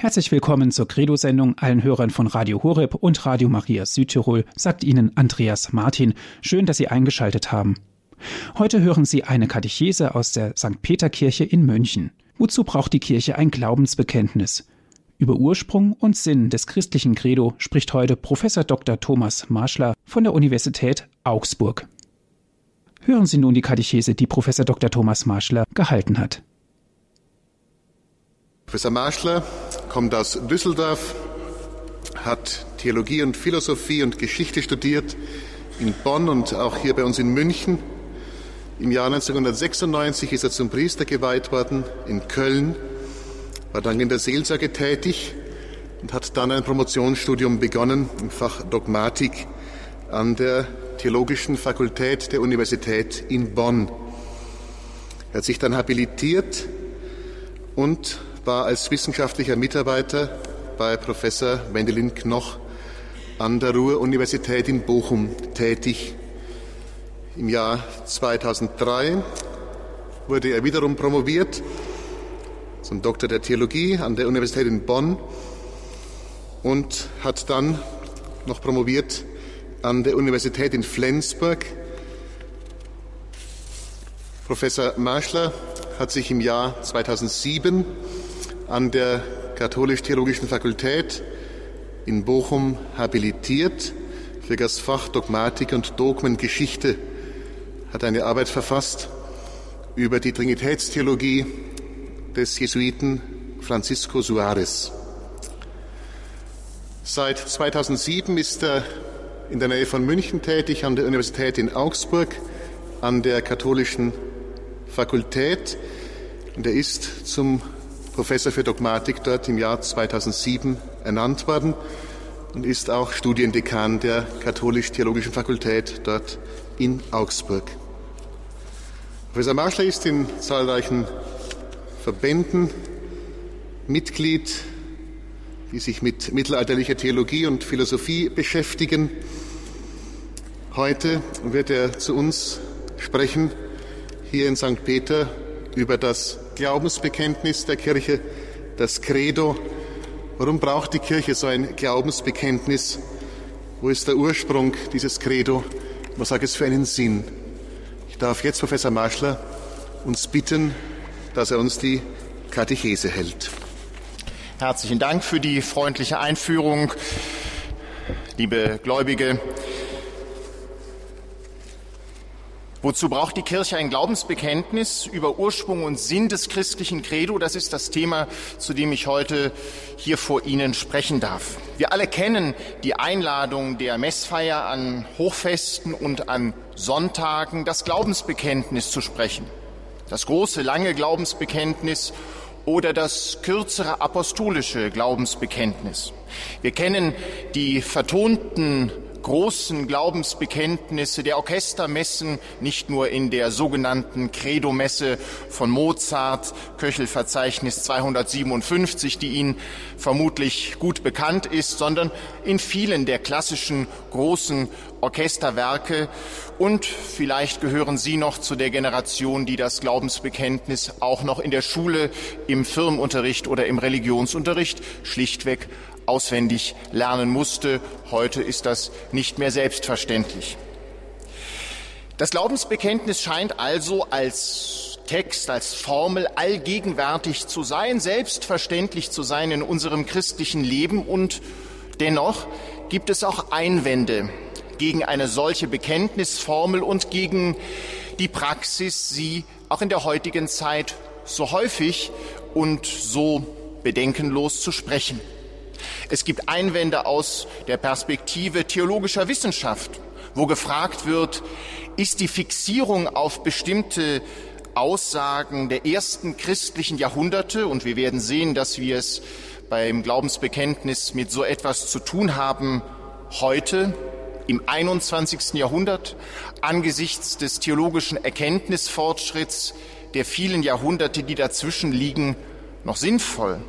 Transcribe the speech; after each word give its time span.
Herzlich 0.00 0.32
willkommen 0.32 0.70
zur 0.70 0.88
Credo-Sendung 0.88 1.58
allen 1.58 1.82
Hörern 1.82 2.08
von 2.08 2.26
Radio 2.26 2.62
Horeb 2.62 2.94
und 2.94 3.26
Radio 3.26 3.50
Maria 3.50 3.84
Südtirol, 3.84 4.46
sagt 4.56 4.82
Ihnen 4.82 5.14
Andreas 5.14 5.74
Martin. 5.74 6.14
Schön, 6.40 6.64
dass 6.64 6.78
Sie 6.78 6.88
eingeschaltet 6.88 7.52
haben. 7.52 7.74
Heute 8.56 8.80
hören 8.80 9.04
Sie 9.04 9.24
eine 9.24 9.46
Katechese 9.46 10.14
aus 10.14 10.32
der 10.32 10.54
St. 10.56 10.80
Peter-Kirche 10.80 11.44
in 11.44 11.66
München. 11.66 12.12
Wozu 12.38 12.64
braucht 12.64 12.94
die 12.94 12.98
Kirche 12.98 13.36
ein 13.36 13.50
Glaubensbekenntnis? 13.50 14.66
Über 15.18 15.34
Ursprung 15.34 15.92
und 15.92 16.16
Sinn 16.16 16.48
des 16.48 16.66
christlichen 16.66 17.14
Credo 17.14 17.52
spricht 17.58 17.92
heute 17.92 18.16
Professor 18.16 18.64
Dr. 18.64 19.00
Thomas 19.00 19.50
Marschler 19.50 19.92
von 20.06 20.24
der 20.24 20.32
Universität 20.32 21.08
Augsburg. 21.24 21.86
Hören 23.02 23.26
Sie 23.26 23.36
nun 23.36 23.52
die 23.52 23.60
Katechese, 23.60 24.14
die 24.14 24.26
Professor 24.26 24.64
Dr. 24.64 24.88
Thomas 24.88 25.26
Marschler 25.26 25.64
gehalten 25.74 26.16
hat. 26.16 26.42
Professor 28.70 28.92
Marschler 28.92 29.42
kommt 29.90 30.14
aus 30.14 30.38
Düsseldorf, 30.48 31.16
hat 32.24 32.64
Theologie 32.78 33.22
und 33.22 33.36
Philosophie 33.36 34.04
und 34.04 34.18
Geschichte 34.18 34.62
studiert 34.62 35.16
in 35.80 35.92
Bonn 36.04 36.28
und 36.28 36.54
auch 36.54 36.76
hier 36.76 36.94
bei 36.94 37.02
uns 37.02 37.18
in 37.18 37.34
München. 37.34 37.78
Im 38.78 38.92
Jahr 38.92 39.06
1996 39.06 40.32
ist 40.32 40.44
er 40.44 40.50
zum 40.50 40.70
Priester 40.70 41.04
geweiht 41.04 41.50
worden 41.50 41.82
in 42.06 42.28
Köln, 42.28 42.76
war 43.72 43.82
dann 43.82 43.98
in 43.98 44.08
der 44.08 44.20
Seelsorge 44.20 44.72
tätig 44.72 45.34
und 46.02 46.12
hat 46.12 46.36
dann 46.36 46.52
ein 46.52 46.62
Promotionsstudium 46.62 47.58
begonnen 47.58 48.08
im 48.20 48.30
Fach 48.30 48.62
Dogmatik 48.62 49.48
an 50.12 50.36
der 50.36 50.68
Theologischen 50.98 51.56
Fakultät 51.56 52.30
der 52.30 52.40
Universität 52.40 53.24
in 53.28 53.54
Bonn. 53.54 53.90
Er 55.32 55.38
hat 55.38 55.44
sich 55.44 55.58
dann 55.58 55.74
habilitiert 55.76 56.68
und 57.74 58.20
war 58.44 58.64
als 58.64 58.90
wissenschaftlicher 58.90 59.56
Mitarbeiter 59.56 60.38
bei 60.78 60.96
Professor 60.96 61.60
Wendelin 61.72 62.14
Knoch 62.14 62.58
an 63.38 63.60
der 63.60 63.74
Ruhr-Universität 63.74 64.68
in 64.68 64.82
Bochum 64.82 65.30
tätig. 65.54 66.14
Im 67.36 67.48
Jahr 67.48 67.84
2003 68.06 69.22
wurde 70.26 70.48
er 70.48 70.64
wiederum 70.64 70.96
promoviert 70.96 71.62
zum 72.82 73.02
Doktor 73.02 73.28
der 73.28 73.42
Theologie 73.42 73.98
an 73.98 74.16
der 74.16 74.26
Universität 74.26 74.66
in 74.66 74.86
Bonn 74.86 75.18
und 76.62 77.08
hat 77.22 77.50
dann 77.50 77.78
noch 78.46 78.60
promoviert 78.62 79.24
an 79.82 80.02
der 80.02 80.16
Universität 80.16 80.72
in 80.72 80.82
Flensburg. 80.82 81.66
Professor 84.46 84.94
Marschler 84.96 85.52
hat 85.98 86.10
sich 86.10 86.30
im 86.30 86.40
Jahr 86.40 86.82
2007 86.82 87.84
an 88.70 88.92
der 88.92 89.20
Katholisch-Theologischen 89.56 90.46
Fakultät 90.46 91.24
in 92.06 92.24
Bochum 92.24 92.78
habilitiert 92.96 93.92
für 94.46 94.54
das 94.54 94.78
Fach 94.78 95.08
Dogmatik 95.08 95.72
und 95.72 95.98
Dogmengeschichte, 95.98 96.94
hat 97.92 98.04
eine 98.04 98.24
Arbeit 98.24 98.48
verfasst 98.48 99.08
über 99.96 100.20
die 100.20 100.32
Trinitätstheologie 100.32 101.46
des 102.36 102.60
Jesuiten 102.60 103.20
Francisco 103.60 104.22
Suarez. 104.22 104.92
Seit 107.02 107.38
2007 107.38 108.38
ist 108.38 108.62
er 108.62 108.84
in 109.50 109.58
der 109.58 109.66
Nähe 109.66 109.84
von 109.84 110.06
München 110.06 110.42
tätig, 110.42 110.84
an 110.84 110.94
der 110.94 111.06
Universität 111.06 111.58
in 111.58 111.74
Augsburg, 111.74 112.36
an 113.00 113.22
der 113.22 113.42
katholischen 113.42 114.12
Fakultät. 114.86 115.76
Und 116.54 116.68
er 116.68 116.72
ist 116.72 117.26
zum 117.26 117.60
Professor 118.20 118.52
für 118.52 118.64
Dogmatik 118.64 119.24
dort 119.24 119.48
im 119.48 119.56
Jahr 119.56 119.80
2007 119.80 120.76
ernannt 121.04 121.46
worden 121.46 121.72
und 122.52 122.66
ist 122.66 122.90
auch 122.90 123.12
Studiendekan 123.12 123.98
der 123.98 124.26
Katholisch-Theologischen 124.40 125.32
Fakultät 125.32 126.02
dort 126.04 126.38
in 126.76 127.00
Augsburg. 127.12 127.62
Professor 129.32 129.54
Marschler 129.54 129.84
ist 129.84 130.04
in 130.04 130.26
zahlreichen 130.38 131.06
Verbänden 132.04 132.68
Mitglied, 133.86 134.54
die 135.72 135.78
sich 135.78 136.02
mit 136.02 136.34
mittelalterlicher 136.34 136.98
Theologie 136.98 137.46
und 137.46 137.64
Philosophie 137.64 138.28
beschäftigen. 138.28 139.08
Heute 140.76 141.22
wird 141.42 141.70
er 141.70 141.98
zu 141.98 142.14
uns 142.14 142.60
sprechen, 142.98 143.50
hier 144.30 144.46
in 144.46 144.56
St. 144.56 144.84
Peter, 144.84 145.30
über 145.74 145.96
das 145.96 146.39
Glaubensbekenntnis 146.54 147.64
der 147.66 147.76
Kirche, 147.76 148.20
das 148.76 149.00
Credo. 149.00 149.56
Warum 150.38 150.58
braucht 150.58 150.94
die 150.94 150.98
Kirche 150.98 151.34
so 151.34 151.46
ein 151.46 151.76
Glaubensbekenntnis? 151.76 152.98
Wo 153.80 153.88
ist 153.88 154.08
der 154.08 154.16
Ursprung 154.16 154.74
dieses 154.92 155.20
Credo? 155.20 155.64
Was 156.16 156.30
hat 156.30 156.42
es 156.42 156.56
für 156.56 156.66
einen 156.66 156.84
Sinn? 156.84 157.24
Ich 158.08 158.18
darf 158.18 158.44
jetzt 158.44 158.60
Professor 158.60 158.90
Marschler 158.90 159.42
uns 160.04 160.26
bitten, 160.26 160.74
dass 161.34 161.50
er 161.50 161.58
uns 161.58 161.78
die 161.78 162.02
Katechese 162.50 163.08
hält. 163.08 163.50
Herzlichen 164.58 164.98
Dank 164.98 165.24
für 165.24 165.40
die 165.40 165.62
freundliche 165.62 166.18
Einführung, 166.18 166.92
liebe 168.36 168.78
Gläubige. 168.82 169.40
Wozu 172.82 173.10
braucht 173.10 173.36
die 173.36 173.42
Kirche 173.42 173.76
ein 173.76 173.90
Glaubensbekenntnis 173.90 175.04
über 175.04 175.38
Ursprung 175.38 175.84
und 175.84 176.00
Sinn 176.00 176.30
des 176.30 176.48
christlichen 176.48 177.02
Credo? 177.02 177.38
Das 177.38 177.54
ist 177.54 177.74
das 177.74 177.90
Thema, 177.90 178.26
zu 178.56 178.72
dem 178.72 178.90
ich 178.90 179.06
heute 179.06 179.52
hier 179.98 180.16
vor 180.16 180.46
Ihnen 180.46 180.72
sprechen 180.72 181.20
darf. 181.20 181.58
Wir 181.76 181.92
alle 181.92 182.06
kennen 182.06 182.54
die 182.82 182.94
Einladung 182.94 183.76
der 183.76 183.98
Messfeier 183.98 184.64
an 184.64 185.04
Hochfesten 185.18 185.92
und 185.92 186.30
an 186.30 186.54
Sonntagen, 186.74 187.66
das 187.66 187.84
Glaubensbekenntnis 187.84 188.90
zu 188.90 189.02
sprechen. 189.02 189.44
Das 190.08 190.24
große, 190.24 190.62
lange 190.62 190.94
Glaubensbekenntnis 190.94 192.14
oder 192.64 192.94
das 192.94 193.40
kürzere 193.42 194.00
apostolische 194.00 194.90
Glaubensbekenntnis. 194.90 196.14
Wir 196.62 196.70
kennen 196.70 197.14
die 197.54 197.82
vertonten 197.82 198.90
großen 199.22 199.86
Glaubensbekenntnisse 199.86 201.22
der 201.22 201.36
Orchestermessen, 201.36 202.38
nicht 202.60 202.90
nur 202.90 203.08
in 203.08 203.30
der 203.30 203.50
sogenannten 203.50 204.32
Credo-Messe 204.32 205.18
von 205.48 205.70
Mozart, 205.70 206.52
Köchelverzeichnis 206.78 207.82
257, 207.82 209.18
die 209.18 209.28
Ihnen 209.28 209.56
vermutlich 209.96 210.78
gut 210.78 211.02
bekannt 211.02 211.46
ist, 211.46 211.78
sondern 211.78 212.10
in 212.44 212.58
vielen 212.58 213.06
der 213.06 213.18
klassischen 213.18 213.86
großen 214.10 214.68
Orchesterwerke. 215.00 216.08
Und 216.58 216.84
vielleicht 216.84 217.60
gehören 217.60 217.96
Sie 217.96 218.16
noch 218.16 218.38
zu 218.38 218.54
der 218.54 218.70
Generation, 218.70 219.46
die 219.46 219.56
das 219.56 219.80
Glaubensbekenntnis 219.80 220.94
auch 221.00 221.22
noch 221.22 221.38
in 221.38 221.50
der 221.50 221.62
Schule, 221.62 222.10
im 222.46 222.64
Firmenunterricht 222.64 223.48
oder 223.48 223.66
im 223.66 223.78
Religionsunterricht 223.78 224.82
schlichtweg 225.02 225.68
auswendig 226.10 226.74
lernen 226.90 227.30
musste. 227.30 227.80
Heute 228.10 228.42
ist 228.42 228.66
das 228.66 228.90
nicht 229.12 229.38
mehr 229.38 229.50
selbstverständlich. 229.50 230.56
Das 232.18 232.30
Glaubensbekenntnis 232.30 233.22
scheint 233.22 233.58
also 233.58 234.04
als 234.10 234.98
Text, 235.06 235.48
als 235.48 235.72
Formel 235.72 236.26
allgegenwärtig 236.34 237.46
zu 237.46 237.62
sein, 237.62 237.98
selbstverständlich 237.98 239.10
zu 239.10 239.22
sein 239.22 239.52
in 239.52 239.62
unserem 239.62 240.04
christlichen 240.04 240.62
Leben 240.62 241.02
und 241.02 241.40
dennoch 241.98 242.46
gibt 242.88 243.08
es 243.08 243.24
auch 243.24 243.50
Einwände 243.52 244.28
gegen 244.78 245.04
eine 245.04 245.28
solche 245.28 245.68
Bekenntnisformel 245.68 246.82
und 246.82 247.10
gegen 247.10 247.56
die 248.18 248.28
Praxis, 248.28 249.10
sie 249.10 249.44
auch 249.68 249.80
in 249.80 249.88
der 249.88 250.04
heutigen 250.04 250.48
Zeit 250.48 250.94
so 251.24 251.52
häufig 251.52 252.10
und 252.54 252.84
so 252.84 253.46
bedenkenlos 253.82 254.60
zu 254.60 254.72
sprechen. 254.72 255.20
Es 256.08 256.24
gibt 256.24 256.48
Einwände 256.48 257.06
aus 257.06 257.46
der 257.66 257.76
Perspektive 257.76 258.64
theologischer 258.64 259.28
Wissenschaft, 259.28 260.00
wo 260.34 260.46
gefragt 260.46 261.06
wird, 261.06 261.42
ist 261.96 262.20
die 262.20 262.28
Fixierung 262.28 263.08
auf 263.08 263.42
bestimmte 263.42 264.22
Aussagen 264.74 265.68
der 265.68 265.86
ersten 265.86 266.36
christlichen 266.36 266.98
Jahrhunderte, 266.98 267.66
und 267.66 267.84
wir 267.84 267.96
werden 267.96 268.20
sehen, 268.20 268.54
dass 268.54 268.78
wir 268.78 268.96
es 268.96 269.22
beim 269.68 270.02
Glaubensbekenntnis 270.02 271.14
mit 271.14 271.30
so 271.30 271.44
etwas 271.44 271.90
zu 271.90 271.98
tun 271.98 272.36
haben, 272.36 272.82
heute 273.40 273.94
im 274.46 274.62
21. 274.66 275.54
Jahrhundert 275.54 276.16
angesichts 276.60 277.36
des 277.36 277.60
theologischen 277.60 278.22
Erkenntnisfortschritts 278.22 279.74
der 280.14 280.24
vielen 280.24 280.62
Jahrhunderte, 280.62 281.22
die 281.22 281.36
dazwischen 281.36 281.92
liegen, 281.92 282.34
noch 282.84 282.96
sinnvoll? 282.96 283.60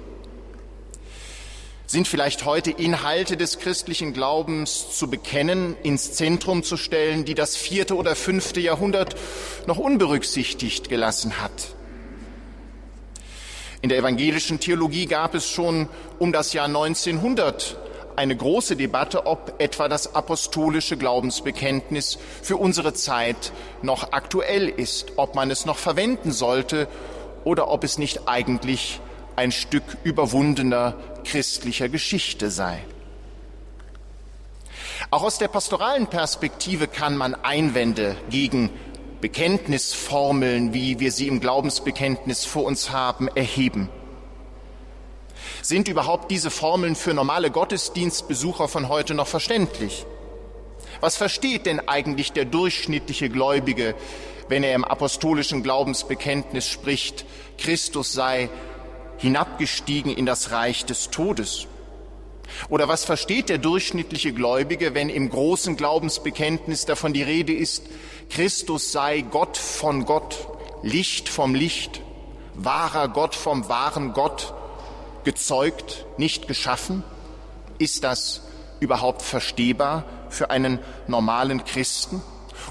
Sind 1.91 2.07
vielleicht 2.07 2.45
heute 2.45 2.71
Inhalte 2.71 3.35
des 3.35 3.59
christlichen 3.59 4.13
Glaubens 4.13 4.97
zu 4.97 5.09
bekennen, 5.09 5.75
ins 5.83 6.13
Zentrum 6.13 6.63
zu 6.63 6.77
stellen, 6.77 7.25
die 7.25 7.35
das 7.35 7.57
vierte 7.57 7.97
oder 7.97 8.15
fünfte 8.15 8.61
Jahrhundert 8.61 9.15
noch 9.67 9.77
unberücksichtigt 9.77 10.87
gelassen 10.87 11.41
hat. 11.41 11.51
In 13.81 13.89
der 13.89 13.97
evangelischen 13.97 14.61
Theologie 14.61 15.05
gab 15.05 15.35
es 15.35 15.49
schon 15.49 15.89
um 16.17 16.31
das 16.31 16.53
Jahr 16.53 16.67
1900 16.67 17.75
eine 18.15 18.37
große 18.37 18.77
Debatte, 18.77 19.25
ob 19.25 19.55
etwa 19.59 19.89
das 19.89 20.15
apostolische 20.15 20.95
Glaubensbekenntnis 20.95 22.19
für 22.41 22.55
unsere 22.55 22.93
Zeit 22.93 23.51
noch 23.81 24.13
aktuell 24.13 24.69
ist, 24.69 25.13
ob 25.17 25.35
man 25.35 25.51
es 25.51 25.65
noch 25.65 25.77
verwenden 25.77 26.31
sollte 26.31 26.87
oder 27.43 27.69
ob 27.69 27.83
es 27.83 27.97
nicht 27.97 28.29
eigentlich 28.29 29.01
ein 29.35 29.51
Stück 29.51 29.83
überwundener 30.03 30.95
christlicher 31.23 31.89
Geschichte 31.89 32.49
sei. 32.49 32.83
Auch 35.09 35.23
aus 35.23 35.37
der 35.37 35.47
pastoralen 35.47 36.07
Perspektive 36.07 36.87
kann 36.87 37.17
man 37.17 37.35
Einwände 37.35 38.15
gegen 38.29 38.69
Bekenntnisformeln, 39.19 40.73
wie 40.73 40.99
wir 40.99 41.11
sie 41.11 41.27
im 41.27 41.39
Glaubensbekenntnis 41.39 42.45
vor 42.45 42.63
uns 42.63 42.91
haben, 42.91 43.27
erheben. 43.27 43.89
Sind 45.61 45.87
überhaupt 45.87 46.31
diese 46.31 46.49
Formeln 46.49 46.95
für 46.95 47.13
normale 47.13 47.51
Gottesdienstbesucher 47.51 48.67
von 48.67 48.89
heute 48.89 49.13
noch 49.13 49.27
verständlich? 49.27 50.05
Was 51.01 51.17
versteht 51.17 51.65
denn 51.65 51.87
eigentlich 51.87 52.31
der 52.31 52.45
durchschnittliche 52.45 53.29
Gläubige, 53.29 53.95
wenn 54.47 54.63
er 54.63 54.75
im 54.75 54.83
apostolischen 54.83 55.63
Glaubensbekenntnis 55.63 56.67
spricht, 56.67 57.25
Christus 57.57 58.11
sei 58.11 58.49
hinabgestiegen 59.21 60.11
in 60.15 60.25
das 60.25 60.51
Reich 60.51 60.85
des 60.85 61.09
Todes? 61.09 61.67
Oder 62.69 62.87
was 62.87 63.05
versteht 63.05 63.49
der 63.49 63.57
durchschnittliche 63.57 64.33
Gläubige, 64.33 64.93
wenn 64.93 65.09
im 65.09 65.29
großen 65.29 65.77
Glaubensbekenntnis 65.77 66.85
davon 66.85 67.13
die 67.13 67.23
Rede 67.23 67.53
ist, 67.53 67.83
Christus 68.29 68.91
sei 68.91 69.21
Gott 69.21 69.57
von 69.57 70.05
Gott, 70.05 70.47
Licht 70.83 71.29
vom 71.29 71.55
Licht, 71.55 72.01
wahrer 72.55 73.07
Gott 73.07 73.35
vom 73.35 73.69
wahren 73.69 74.13
Gott, 74.13 74.53
gezeugt, 75.23 76.05
nicht 76.17 76.47
geschaffen? 76.47 77.03
Ist 77.77 78.03
das 78.03 78.41
überhaupt 78.79 79.21
verstehbar 79.21 80.03
für 80.29 80.49
einen 80.49 80.79
normalen 81.07 81.63
Christen? 81.63 82.21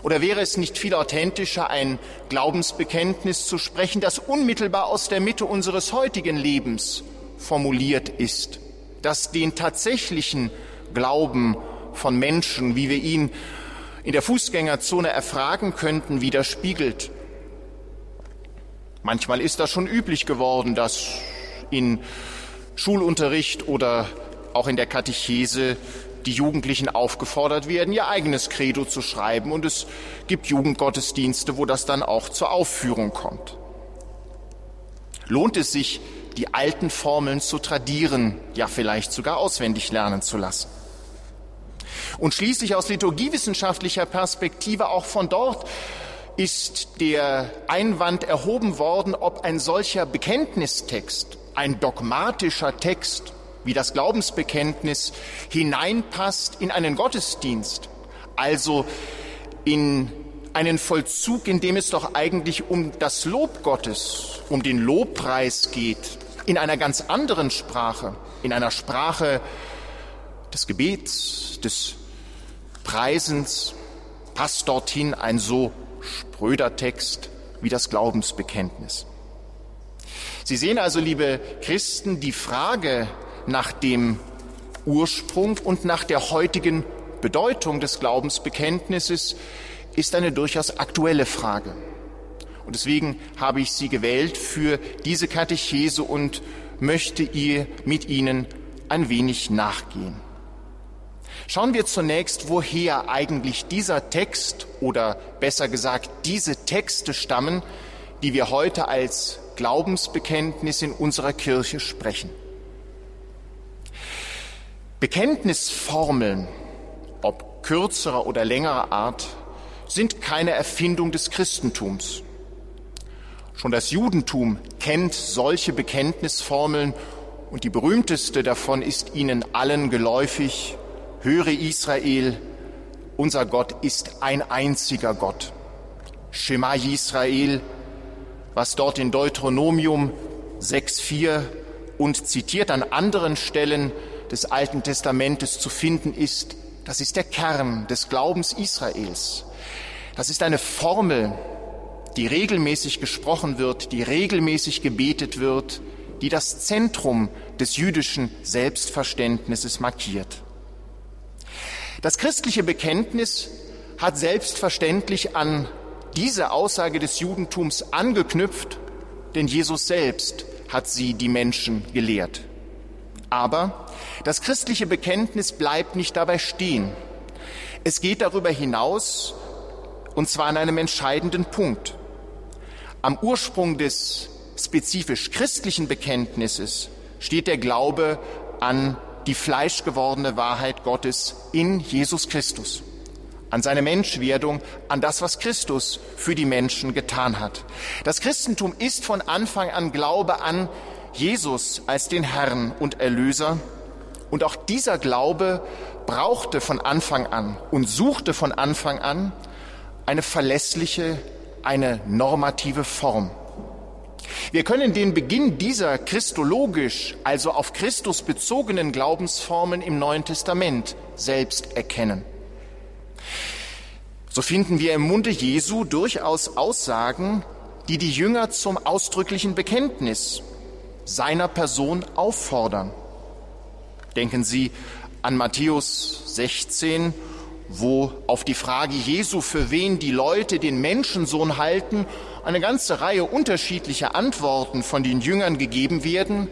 Oder 0.03 0.21
wäre 0.21 0.41
es 0.41 0.57
nicht 0.57 0.79
viel 0.79 0.95
authentischer, 0.95 1.71
ein 1.71 1.99
Glaubensbekenntnis 2.29 3.47
zu 3.47 3.59
sprechen, 3.59 4.01
das 4.01 4.19
unmittelbar 4.19 4.87
aus 4.87 5.09
der 5.09 5.21
Mitte 5.21 5.45
unseres 5.45 5.93
heutigen 5.93 6.37
Lebens 6.37 7.03
formuliert 7.37 8.09
ist, 8.09 8.61
das 9.03 9.31
den 9.31 9.55
tatsächlichen 9.55 10.51
Glauben 10.95 11.57
von 11.93 12.19
Menschen, 12.19 12.77
wie 12.77 12.89
wir 12.89 12.97
ihn 12.97 13.31
in 14.03 14.13
der 14.13 14.23
Fußgängerzone 14.23 15.09
erfragen 15.09 15.75
könnten, 15.75 16.21
widerspiegelt? 16.21 17.11
Manchmal 19.03 19.41
ist 19.41 19.61
das 19.61 19.71
schon 19.71 19.87
üblich 19.87 20.27
geworden, 20.27 20.75
dass 20.75 21.09
in 21.71 22.01
Schulunterricht 22.75 23.69
oder 23.69 24.09
auch 24.53 24.69
in 24.69 24.77
der 24.77 24.87
Katechese 24.87 25.77
die 26.27 26.33
Jugendlichen 26.33 26.89
aufgefordert 26.89 27.69
werden, 27.69 27.93
ihr 27.93 28.09
eigenes 28.09 28.51
Credo 28.51 28.85
zu 28.85 29.03
schreiben. 29.03 29.53
Und 29.53 29.65
es 29.65 29.87
gibt 30.27 30.47
Jugendgottesdienste, 30.47 31.57
wo 31.57 31.67
das 31.67 31.87
dann 31.87 32.03
auch 32.03 32.29
zur 32.29 32.51
Aufführung 32.51 33.13
kommt. 33.13 33.57
Lohnt 35.27 35.57
es 35.57 35.73
sich, 35.73 36.01
die 36.37 36.55
alten 36.55 36.91
Formeln 36.91 37.41
zu 37.41 37.59
tradieren, 37.59 38.41
ja 38.55 38.67
vielleicht 38.67 39.13
sogar 39.13 39.37
auswendig 39.37 39.93
lernen 39.93 40.23
zu 40.23 40.37
lassen? 40.37 40.69
Und 42.19 42.35
schließlich 42.35 42.75
aus 42.75 42.89
liturgiewissenschaftlicher 42.89 44.07
Perspektive 44.07 44.89
auch 44.89 45.05
von 45.05 45.29
dort 45.29 45.69
ist 46.37 47.01
der 47.01 47.51
Einwand 47.69 48.25
erhoben 48.25 48.79
worden, 48.79 49.15
ob 49.15 49.45
ein 49.45 49.59
solcher 49.59 50.07
Bekenntnistext 50.07 51.39
ein 51.55 51.81
dogmatischer 51.81 52.77
Text 52.77 53.33
wie 53.65 53.75
das 53.75 53.93
Glaubensbekenntnis 53.93 55.13
hineinpasst 55.51 56.57
in 56.61 56.71
einen 56.71 56.97
Gottesdienst, 56.97 57.89
also 58.37 58.85
in 59.65 60.11
einen 60.53 60.79
Vollzug, 60.79 61.47
in 61.47 61.61
dem 61.61 61.77
es 61.77 61.91
doch 61.91 62.15
eigentlich 62.15 62.69
um 62.69 62.93
das 62.99 63.25
Lob 63.25 63.63
Gottes, 63.63 64.41
um 64.49 64.63
den 64.63 64.79
Lobpreis 64.79 65.71
geht, 65.71 66.19
in 66.47 66.59
einer 66.59 66.77
ganz 66.77 67.03
anderen 67.03 67.51
Sprache, 67.51 68.17
in 68.43 68.53
einer 68.53 68.71
Sprache 68.71 69.41
des 70.53 70.67
Gebets, 70.67 71.61
des 71.61 71.95
Preisens, 72.83 73.75
passt 74.35 74.69
dorthin 74.69 75.15
ein 75.15 75.39
so 75.39 75.71
spröder 76.01 76.77
Text 76.77 77.29
wie 77.61 77.69
das 77.69 77.91
Glaubensbekenntnis. 77.91 79.07
Sie 80.45 80.57
sehen 80.57 80.79
also, 80.79 80.99
liebe 80.99 81.41
Christen, 81.61 82.21
die 82.21 82.33
Frage 82.33 83.07
nach 83.47 83.73
dem 83.73 84.19
Ursprung 84.87 85.59
und 85.63 85.85
nach 85.85 86.05
der 86.05 86.31
heutigen 86.31 86.85
Bedeutung 87.21 87.81
des 87.81 88.01
Glaubensbekenntnisses 88.01 89.37
ist 89.95 90.15
eine 90.15 90.33
durchaus 90.33 90.79
aktuelle 90.79 91.27
Frage. 91.27 91.75
Und 92.67 92.75
deswegen 92.75 93.19
habe 93.39 93.61
ich 93.61 93.73
sie 93.73 93.89
gewählt 93.89 94.37
für 94.37 94.79
diese 95.05 95.29
Katechese 95.29 96.03
und 96.03 96.43
möchte 96.79 97.23
ihr 97.23 97.67
mit 97.85 98.09
Ihnen 98.09 98.47
ein 98.89 99.09
wenig 99.09 99.51
nachgehen. 99.51 100.17
Schauen 101.47 101.75
wir 101.75 101.85
zunächst, 101.85 102.49
woher 102.49 103.09
eigentlich 103.09 103.67
dieser 103.67 104.11
Text 104.11 104.67
oder 104.81 105.17
besser 105.41 105.69
gesagt 105.69 106.11
diese 106.25 106.65
Texte 106.65 107.13
stammen, 107.13 107.63
die 108.23 108.35
wir 108.35 108.51
heute 108.51 108.89
als 108.89 109.41
Glaubensbekenntnis 109.57 110.83
in 110.83 110.93
unserer 110.93 111.33
Kirche 111.33 111.81
sprechen. 111.81 112.31
Bekenntnisformeln, 115.01 116.47
ob 117.23 117.63
kürzerer 117.63 118.27
oder 118.27 118.45
längerer 118.45 118.93
Art, 118.93 119.29
sind 119.89 120.21
keine 120.21 120.51
Erfindung 120.51 121.11
des 121.11 121.31
Christentums. 121.31 122.23
Schon 123.55 123.71
das 123.71 123.91
Judentum 123.93 124.59
kennt 124.79 125.15
solche 125.15 125.73
Bekenntnisformeln 125.73 126.93
und 127.51 127.65
die 127.65 127.71
berühmteste 127.71 128.43
davon 128.43 128.83
ist 128.83 129.15
ihnen 129.15 129.43
allen 129.55 129.89
geläufig. 129.89 130.77
Höre 131.23 131.49
Israel, 131.49 132.39
unser 133.17 133.47
Gott 133.47 133.77
ist 133.83 134.23
ein 134.23 134.43
einziger 134.51 135.15
Gott. 135.15 135.55
Shema 136.31 136.75
Israel, 136.75 137.63
was 138.53 138.77
dort 138.77 138.99
in 138.99 139.11
Deuteronomium 139.11 140.13
6.4 140.61 141.41
und 141.97 142.27
zitiert 142.27 142.71
an 142.71 142.83
anderen 142.83 143.37
Stellen 143.37 143.93
des 144.31 144.47
Alten 144.47 144.83
Testamentes 144.83 145.59
zu 145.59 145.69
finden 145.69 146.15
ist, 146.15 146.57
das 146.85 147.01
ist 147.01 147.17
der 147.17 147.25
Kern 147.25 147.87
des 147.89 148.09
Glaubens 148.09 148.53
Israels. 148.53 149.45
Das 150.17 150.31
ist 150.31 150.43
eine 150.43 150.59
Formel, 150.59 151.33
die 152.17 152.27
regelmäßig 152.27 153.01
gesprochen 153.01 153.59
wird, 153.59 153.93
die 153.93 154.03
regelmäßig 154.03 154.83
gebetet 154.83 155.39
wird, 155.41 155.81
die 156.21 156.29
das 156.29 156.61
Zentrum 156.61 157.29
des 157.59 157.77
jüdischen 157.77 158.31
Selbstverständnisses 158.43 159.81
markiert. 159.81 160.43
Das 162.03 162.19
christliche 162.19 162.63
Bekenntnis 162.63 163.51
hat 163.99 164.19
selbstverständlich 164.19 165.37
an 165.37 165.69
diese 166.17 166.51
Aussage 166.51 166.99
des 166.99 167.21
Judentums 167.21 167.93
angeknüpft, 167.93 168.79
denn 169.35 169.47
Jesus 169.47 169.87
selbst 169.87 170.45
hat 170.69 170.89
sie 170.89 171.15
die 171.15 171.29
Menschen 171.29 171.85
gelehrt. 171.93 172.43
Aber 173.29 173.87
das 174.25 174.41
christliche 174.41 174.87
Bekenntnis 174.87 175.53
bleibt 175.53 175.97
nicht 175.97 176.17
dabei 176.17 176.39
stehen. 176.39 176.93
Es 177.85 178.01
geht 178.01 178.21
darüber 178.21 178.51
hinaus, 178.51 179.35
und 180.15 180.29
zwar 180.29 180.47
an 180.47 180.57
einem 180.57 180.79
entscheidenden 180.79 181.45
Punkt. 181.45 181.95
Am 183.03 183.19
Ursprung 183.21 183.79
des 183.79 184.29
spezifisch 184.57 185.31
christlichen 185.31 185.89
Bekenntnisses 185.89 186.91
steht 187.19 187.47
der 187.47 187.59
Glaube 187.59 188.19
an 188.61 188.97
die 189.27 189.35
fleischgewordene 189.35 190.37
Wahrheit 190.37 190.85
Gottes 190.85 191.37
in 191.53 191.81
Jesus 191.81 192.29
Christus 192.29 192.83
an 193.51 193.63
seine 193.63 193.83
Menschwerdung, 193.83 194.61
an 194.89 195.01
das, 195.01 195.23
was 195.23 195.39
Christus 195.39 196.01
für 196.17 196.35
die 196.35 196.45
Menschen 196.45 196.95
getan 196.95 197.41
hat. 197.41 197.65
Das 198.05 198.21
Christentum 198.21 198.75
ist 198.79 199.05
von 199.05 199.21
Anfang 199.21 199.71
an 199.71 199.93
Glaube 199.93 200.41
an 200.41 200.69
Jesus 201.13 201.83
als 201.87 202.09
den 202.09 202.23
Herrn 202.23 202.73
und 202.79 203.01
Erlöser. 203.01 203.59
Und 204.31 204.45
auch 204.45 204.57
dieser 204.57 204.99
Glaube 204.99 205.63
brauchte 206.07 206.61
von 206.61 206.81
Anfang 206.81 207.27
an 207.27 207.57
und 207.71 207.89
suchte 207.89 208.33
von 208.35 208.53
Anfang 208.53 208.99
an 208.99 209.33
eine 210.07 210.23
verlässliche, 210.23 211.19
eine 211.63 212.01
normative 212.07 212.85
Form. 212.85 213.31
Wir 214.53 214.65
können 214.65 214.93
den 214.93 215.15
Beginn 215.15 215.59
dieser 215.59 215.99
christologisch, 215.99 217.17
also 217.25 217.53
auf 217.53 217.73
Christus 217.73 218.23
bezogenen 218.23 218.93
Glaubensformen 218.93 219.83
im 219.83 219.99
Neuen 219.99 220.25
Testament 220.25 220.97
selbst 221.17 221.77
erkennen. 221.77 222.25
So 224.31 224.43
finden 224.43 224.79
wir 224.79 224.95
im 224.95 225.03
Munde 225.03 225.31
Jesu 225.31 225.85
durchaus 225.85 226.57
Aussagen, 226.57 227.45
die 227.89 227.99
die 227.99 228.13
Jünger 228.13 228.51
zum 228.51 228.79
ausdrücklichen 228.79 229.55
Bekenntnis, 229.55 230.43
seiner 231.05 231.49
Person 231.49 232.05
auffordern. 232.15 232.93
Denken 234.17 234.45
Sie 234.45 234.71
an 235.23 235.37
Matthäus 235.37 236.35
16, 236.35 237.15
wo 237.69 238.13
auf 238.27 238.45
die 238.45 238.55
Frage 238.55 238.95
Jesu, 238.95 239.41
für 239.41 239.71
wen 239.71 239.99
die 239.99 240.11
Leute 240.11 240.59
den 240.59 240.81
Menschensohn 240.81 241.57
halten, 241.57 242.07
eine 242.45 242.61
ganze 242.61 243.01
Reihe 243.01 243.25
unterschiedlicher 243.25 244.15
Antworten 244.15 244.83
von 244.83 245.03
den 245.03 245.21
Jüngern 245.21 245.59
gegeben 245.59 246.03
werden. 246.03 246.49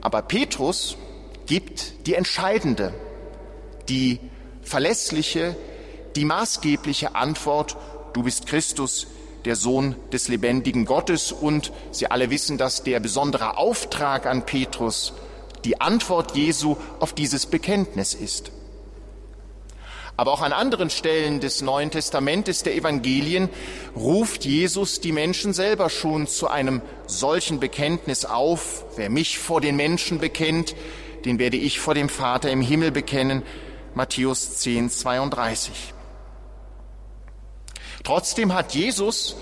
Aber 0.00 0.22
Petrus 0.22 0.96
gibt 1.46 2.06
die 2.06 2.14
entscheidende, 2.14 2.94
die 3.88 4.20
verlässliche, 4.62 5.56
die 6.16 6.24
maßgebliche 6.24 7.14
Antwort, 7.14 7.76
du 8.14 8.22
bist 8.22 8.46
Christus, 8.46 9.06
der 9.44 9.56
Sohn 9.56 9.96
des 10.12 10.28
lebendigen 10.28 10.84
Gottes. 10.84 11.32
Und 11.32 11.72
Sie 11.90 12.10
alle 12.10 12.30
wissen, 12.30 12.58
dass 12.58 12.82
der 12.82 13.00
besondere 13.00 13.56
Auftrag 13.56 14.26
an 14.26 14.46
Petrus 14.46 15.12
die 15.64 15.80
Antwort 15.80 16.36
Jesu 16.36 16.76
auf 17.00 17.12
dieses 17.12 17.46
Bekenntnis 17.46 18.14
ist. 18.14 18.52
Aber 20.18 20.32
auch 20.32 20.40
an 20.40 20.52
anderen 20.52 20.90
Stellen 20.90 21.38
des 21.38 21.62
Neuen 21.62 21.92
Testamentes 21.92 22.64
der 22.64 22.74
Evangelien 22.74 23.48
ruft 23.94 24.44
Jesus 24.44 25.00
die 25.00 25.12
Menschen 25.12 25.52
selber 25.52 25.90
schon 25.90 26.26
zu 26.26 26.48
einem 26.48 26.82
solchen 27.06 27.60
Bekenntnis 27.60 28.24
auf. 28.24 28.84
Wer 28.96 29.10
mich 29.10 29.38
vor 29.38 29.60
den 29.60 29.76
Menschen 29.76 30.18
bekennt, 30.18 30.74
den 31.24 31.38
werde 31.38 31.56
ich 31.56 31.78
vor 31.78 31.94
dem 31.94 32.08
Vater 32.08 32.50
im 32.50 32.62
Himmel 32.62 32.90
bekennen. 32.90 33.44
Matthäus 33.94 34.58
10, 34.58 34.90
32. 34.90 35.94
Trotzdem 38.02 38.54
hat 38.54 38.74
Jesus 38.74 39.36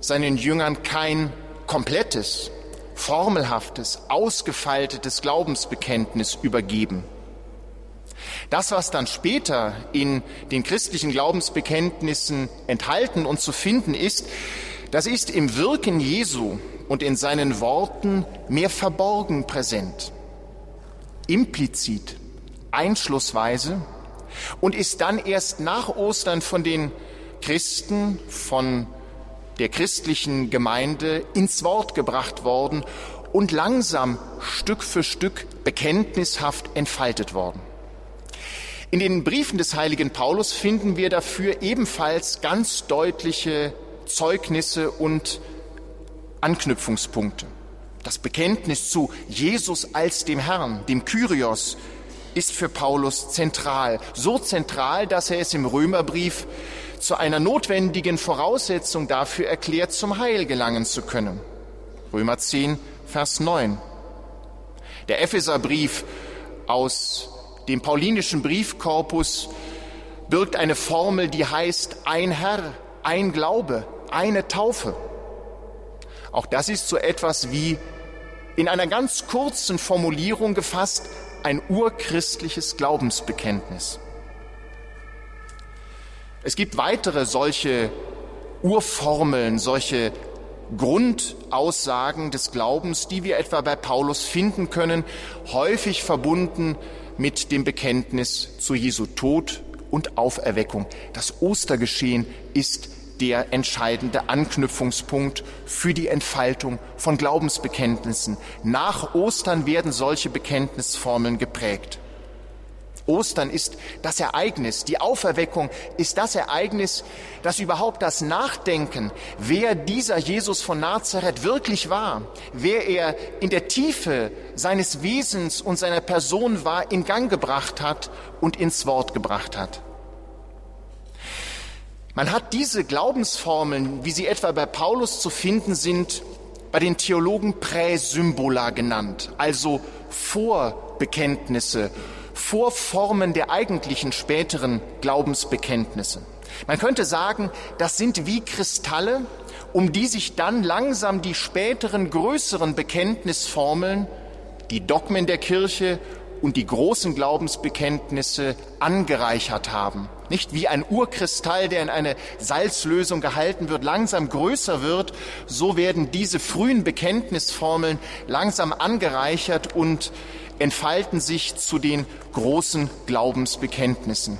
seinen 0.00 0.36
Jüngern 0.36 0.82
kein 0.82 1.32
komplettes, 1.68 2.50
formelhaftes, 2.94 4.02
ausgefeiltetes 4.08 5.22
Glaubensbekenntnis 5.22 6.38
übergeben. 6.42 7.04
Das, 8.50 8.70
was 8.70 8.90
dann 8.90 9.06
später 9.06 9.74
in 9.92 10.22
den 10.50 10.62
christlichen 10.62 11.10
Glaubensbekenntnissen 11.10 12.48
enthalten 12.66 13.26
und 13.26 13.40
zu 13.40 13.52
finden 13.52 13.94
ist, 13.94 14.26
das 14.90 15.06
ist 15.06 15.30
im 15.30 15.56
Wirken 15.56 16.00
Jesu 16.00 16.58
und 16.88 17.02
in 17.02 17.16
seinen 17.16 17.60
Worten 17.60 18.26
mehr 18.48 18.68
verborgen 18.68 19.46
präsent, 19.46 20.12
implizit, 21.26 22.16
einschlussweise 22.70 23.80
und 24.60 24.74
ist 24.74 25.00
dann 25.00 25.18
erst 25.18 25.60
nach 25.60 25.88
Ostern 25.96 26.42
von 26.42 26.62
den 26.64 26.92
Christen, 27.40 28.18
von 28.28 28.86
der 29.58 29.68
christlichen 29.68 30.50
Gemeinde 30.50 31.24
ins 31.34 31.62
Wort 31.62 31.94
gebracht 31.94 32.44
worden 32.44 32.84
und 33.32 33.52
langsam 33.52 34.18
Stück 34.40 34.82
für 34.82 35.02
Stück 35.02 35.46
bekenntnishaft 35.64 36.70
entfaltet 36.74 37.34
worden. 37.34 37.60
In 38.90 39.00
den 39.00 39.24
Briefen 39.24 39.56
des 39.56 39.74
heiligen 39.74 40.10
Paulus 40.10 40.52
finden 40.52 40.96
wir 40.96 41.08
dafür 41.08 41.62
ebenfalls 41.62 42.42
ganz 42.42 42.86
deutliche 42.86 43.72
Zeugnisse 44.04 44.90
und 44.90 45.40
Anknüpfungspunkte. 46.42 47.46
Das 48.02 48.18
Bekenntnis 48.18 48.90
zu 48.90 49.10
Jesus 49.28 49.94
als 49.94 50.24
dem 50.24 50.40
Herrn, 50.40 50.84
dem 50.88 51.04
Kyrios, 51.04 51.78
ist 52.34 52.52
für 52.52 52.68
Paulus 52.68 53.30
zentral. 53.30 54.00
So 54.14 54.38
zentral, 54.38 55.06
dass 55.06 55.30
er 55.30 55.38
es 55.38 55.54
im 55.54 55.66
Römerbrief 55.66 56.46
zu 57.02 57.16
einer 57.16 57.40
notwendigen 57.40 58.16
Voraussetzung 58.16 59.08
dafür 59.08 59.48
erklärt, 59.48 59.92
zum 59.92 60.18
Heil 60.18 60.46
gelangen 60.46 60.84
zu 60.84 61.02
können. 61.02 61.40
Römer 62.12 62.38
10, 62.38 62.78
Vers 63.06 63.40
9. 63.40 63.76
Der 65.08 65.20
Epheserbrief 65.20 66.04
aus 66.68 67.28
dem 67.66 67.80
paulinischen 67.80 68.40
Briefkorpus 68.40 69.48
birgt 70.28 70.54
eine 70.54 70.76
Formel, 70.76 71.28
die 71.28 71.44
heißt 71.44 72.02
ein 72.04 72.30
Herr, 72.30 72.72
ein 73.02 73.32
Glaube, 73.32 73.84
eine 74.12 74.46
Taufe. 74.46 74.94
Auch 76.30 76.46
das 76.46 76.68
ist 76.68 76.88
so 76.88 76.96
etwas 76.96 77.50
wie 77.50 77.78
in 78.54 78.68
einer 78.68 78.86
ganz 78.86 79.26
kurzen 79.26 79.78
Formulierung 79.78 80.54
gefasst 80.54 81.08
ein 81.42 81.60
urchristliches 81.68 82.76
Glaubensbekenntnis. 82.76 83.98
Es 86.44 86.56
gibt 86.56 86.76
weitere 86.76 87.24
solche 87.24 87.90
Urformeln, 88.62 89.60
solche 89.60 90.12
Grundaussagen 90.76 92.32
des 92.32 92.50
Glaubens, 92.50 93.06
die 93.06 93.22
wir 93.22 93.38
etwa 93.38 93.60
bei 93.60 93.76
Paulus 93.76 94.24
finden 94.24 94.68
können, 94.68 95.04
häufig 95.52 96.02
verbunden 96.02 96.76
mit 97.16 97.52
dem 97.52 97.62
Bekenntnis 97.62 98.58
zu 98.58 98.74
Jesu 98.74 99.06
Tod 99.06 99.62
und 99.92 100.18
Auferweckung. 100.18 100.86
Das 101.12 101.42
Ostergeschehen 101.42 102.26
ist 102.54 102.88
der 103.20 103.52
entscheidende 103.52 104.28
Anknüpfungspunkt 104.28 105.44
für 105.64 105.94
die 105.94 106.08
Entfaltung 106.08 106.80
von 106.96 107.18
Glaubensbekenntnissen. 107.18 108.36
Nach 108.64 109.14
Ostern 109.14 109.66
werden 109.66 109.92
solche 109.92 110.28
Bekenntnisformeln 110.28 111.38
geprägt. 111.38 112.00
Ostern 113.06 113.50
ist 113.50 113.76
das 114.02 114.20
Ereignis, 114.20 114.84
die 114.84 115.00
Auferweckung 115.00 115.70
ist 115.96 116.18
das 116.18 116.34
Ereignis, 116.34 117.04
das 117.42 117.58
überhaupt 117.58 118.02
das 118.02 118.20
Nachdenken, 118.20 119.10
wer 119.38 119.74
dieser 119.74 120.18
Jesus 120.18 120.62
von 120.62 120.80
Nazareth 120.80 121.42
wirklich 121.42 121.90
war, 121.90 122.22
wer 122.52 122.86
er 122.86 123.16
in 123.40 123.50
der 123.50 123.68
Tiefe 123.68 124.30
seines 124.54 125.02
Wesens 125.02 125.60
und 125.60 125.78
seiner 125.78 126.00
Person 126.00 126.64
war, 126.64 126.92
in 126.92 127.04
Gang 127.04 127.28
gebracht 127.28 127.80
hat 127.80 128.10
und 128.40 128.56
ins 128.56 128.86
Wort 128.86 129.14
gebracht 129.14 129.56
hat. 129.56 129.80
Man 132.14 132.30
hat 132.30 132.52
diese 132.52 132.84
Glaubensformeln, 132.84 134.04
wie 134.04 134.10
sie 134.10 134.26
etwa 134.26 134.52
bei 134.52 134.66
Paulus 134.66 135.20
zu 135.20 135.30
finden 135.30 135.74
sind, 135.74 136.22
bei 136.70 136.78
den 136.78 136.96
Theologen 136.96 137.58
Präsymbola 137.58 138.70
genannt, 138.70 139.30
also 139.38 139.80
Vorbekenntnisse 140.10 141.90
Vorformen 142.34 143.32
der 143.32 143.50
eigentlichen 143.50 144.12
späteren 144.12 144.80
Glaubensbekenntnisse. 145.00 146.22
Man 146.66 146.78
könnte 146.78 147.04
sagen, 147.04 147.50
das 147.78 147.96
sind 147.96 148.26
wie 148.26 148.40
Kristalle, 148.40 149.22
um 149.72 149.92
die 149.92 150.06
sich 150.06 150.34
dann 150.34 150.62
langsam 150.62 151.22
die 151.22 151.34
späteren 151.34 152.10
größeren 152.10 152.74
Bekenntnisformeln, 152.74 154.06
die 154.70 154.86
Dogmen 154.86 155.26
der 155.26 155.38
Kirche 155.38 155.98
und 156.42 156.56
die 156.56 156.66
großen 156.66 157.14
Glaubensbekenntnisse 157.14 158.56
angereichert 158.80 159.72
haben. 159.72 160.08
Nicht 160.28 160.52
wie 160.52 160.66
ein 160.66 160.84
Urkristall, 160.88 161.68
der 161.68 161.82
in 161.82 161.90
eine 161.90 162.16
Salzlösung 162.38 163.20
gehalten 163.20 163.68
wird, 163.68 163.84
langsam 163.84 164.28
größer 164.28 164.82
wird, 164.82 165.12
so 165.46 165.76
werden 165.76 166.10
diese 166.10 166.40
frühen 166.40 166.84
Bekenntnisformeln 166.84 167.98
langsam 168.26 168.72
angereichert 168.72 169.76
und 169.76 170.10
entfalten 170.62 171.20
sich 171.20 171.56
zu 171.56 171.78
den 171.80 172.06
großen 172.32 172.88
Glaubensbekenntnissen. 173.06 174.38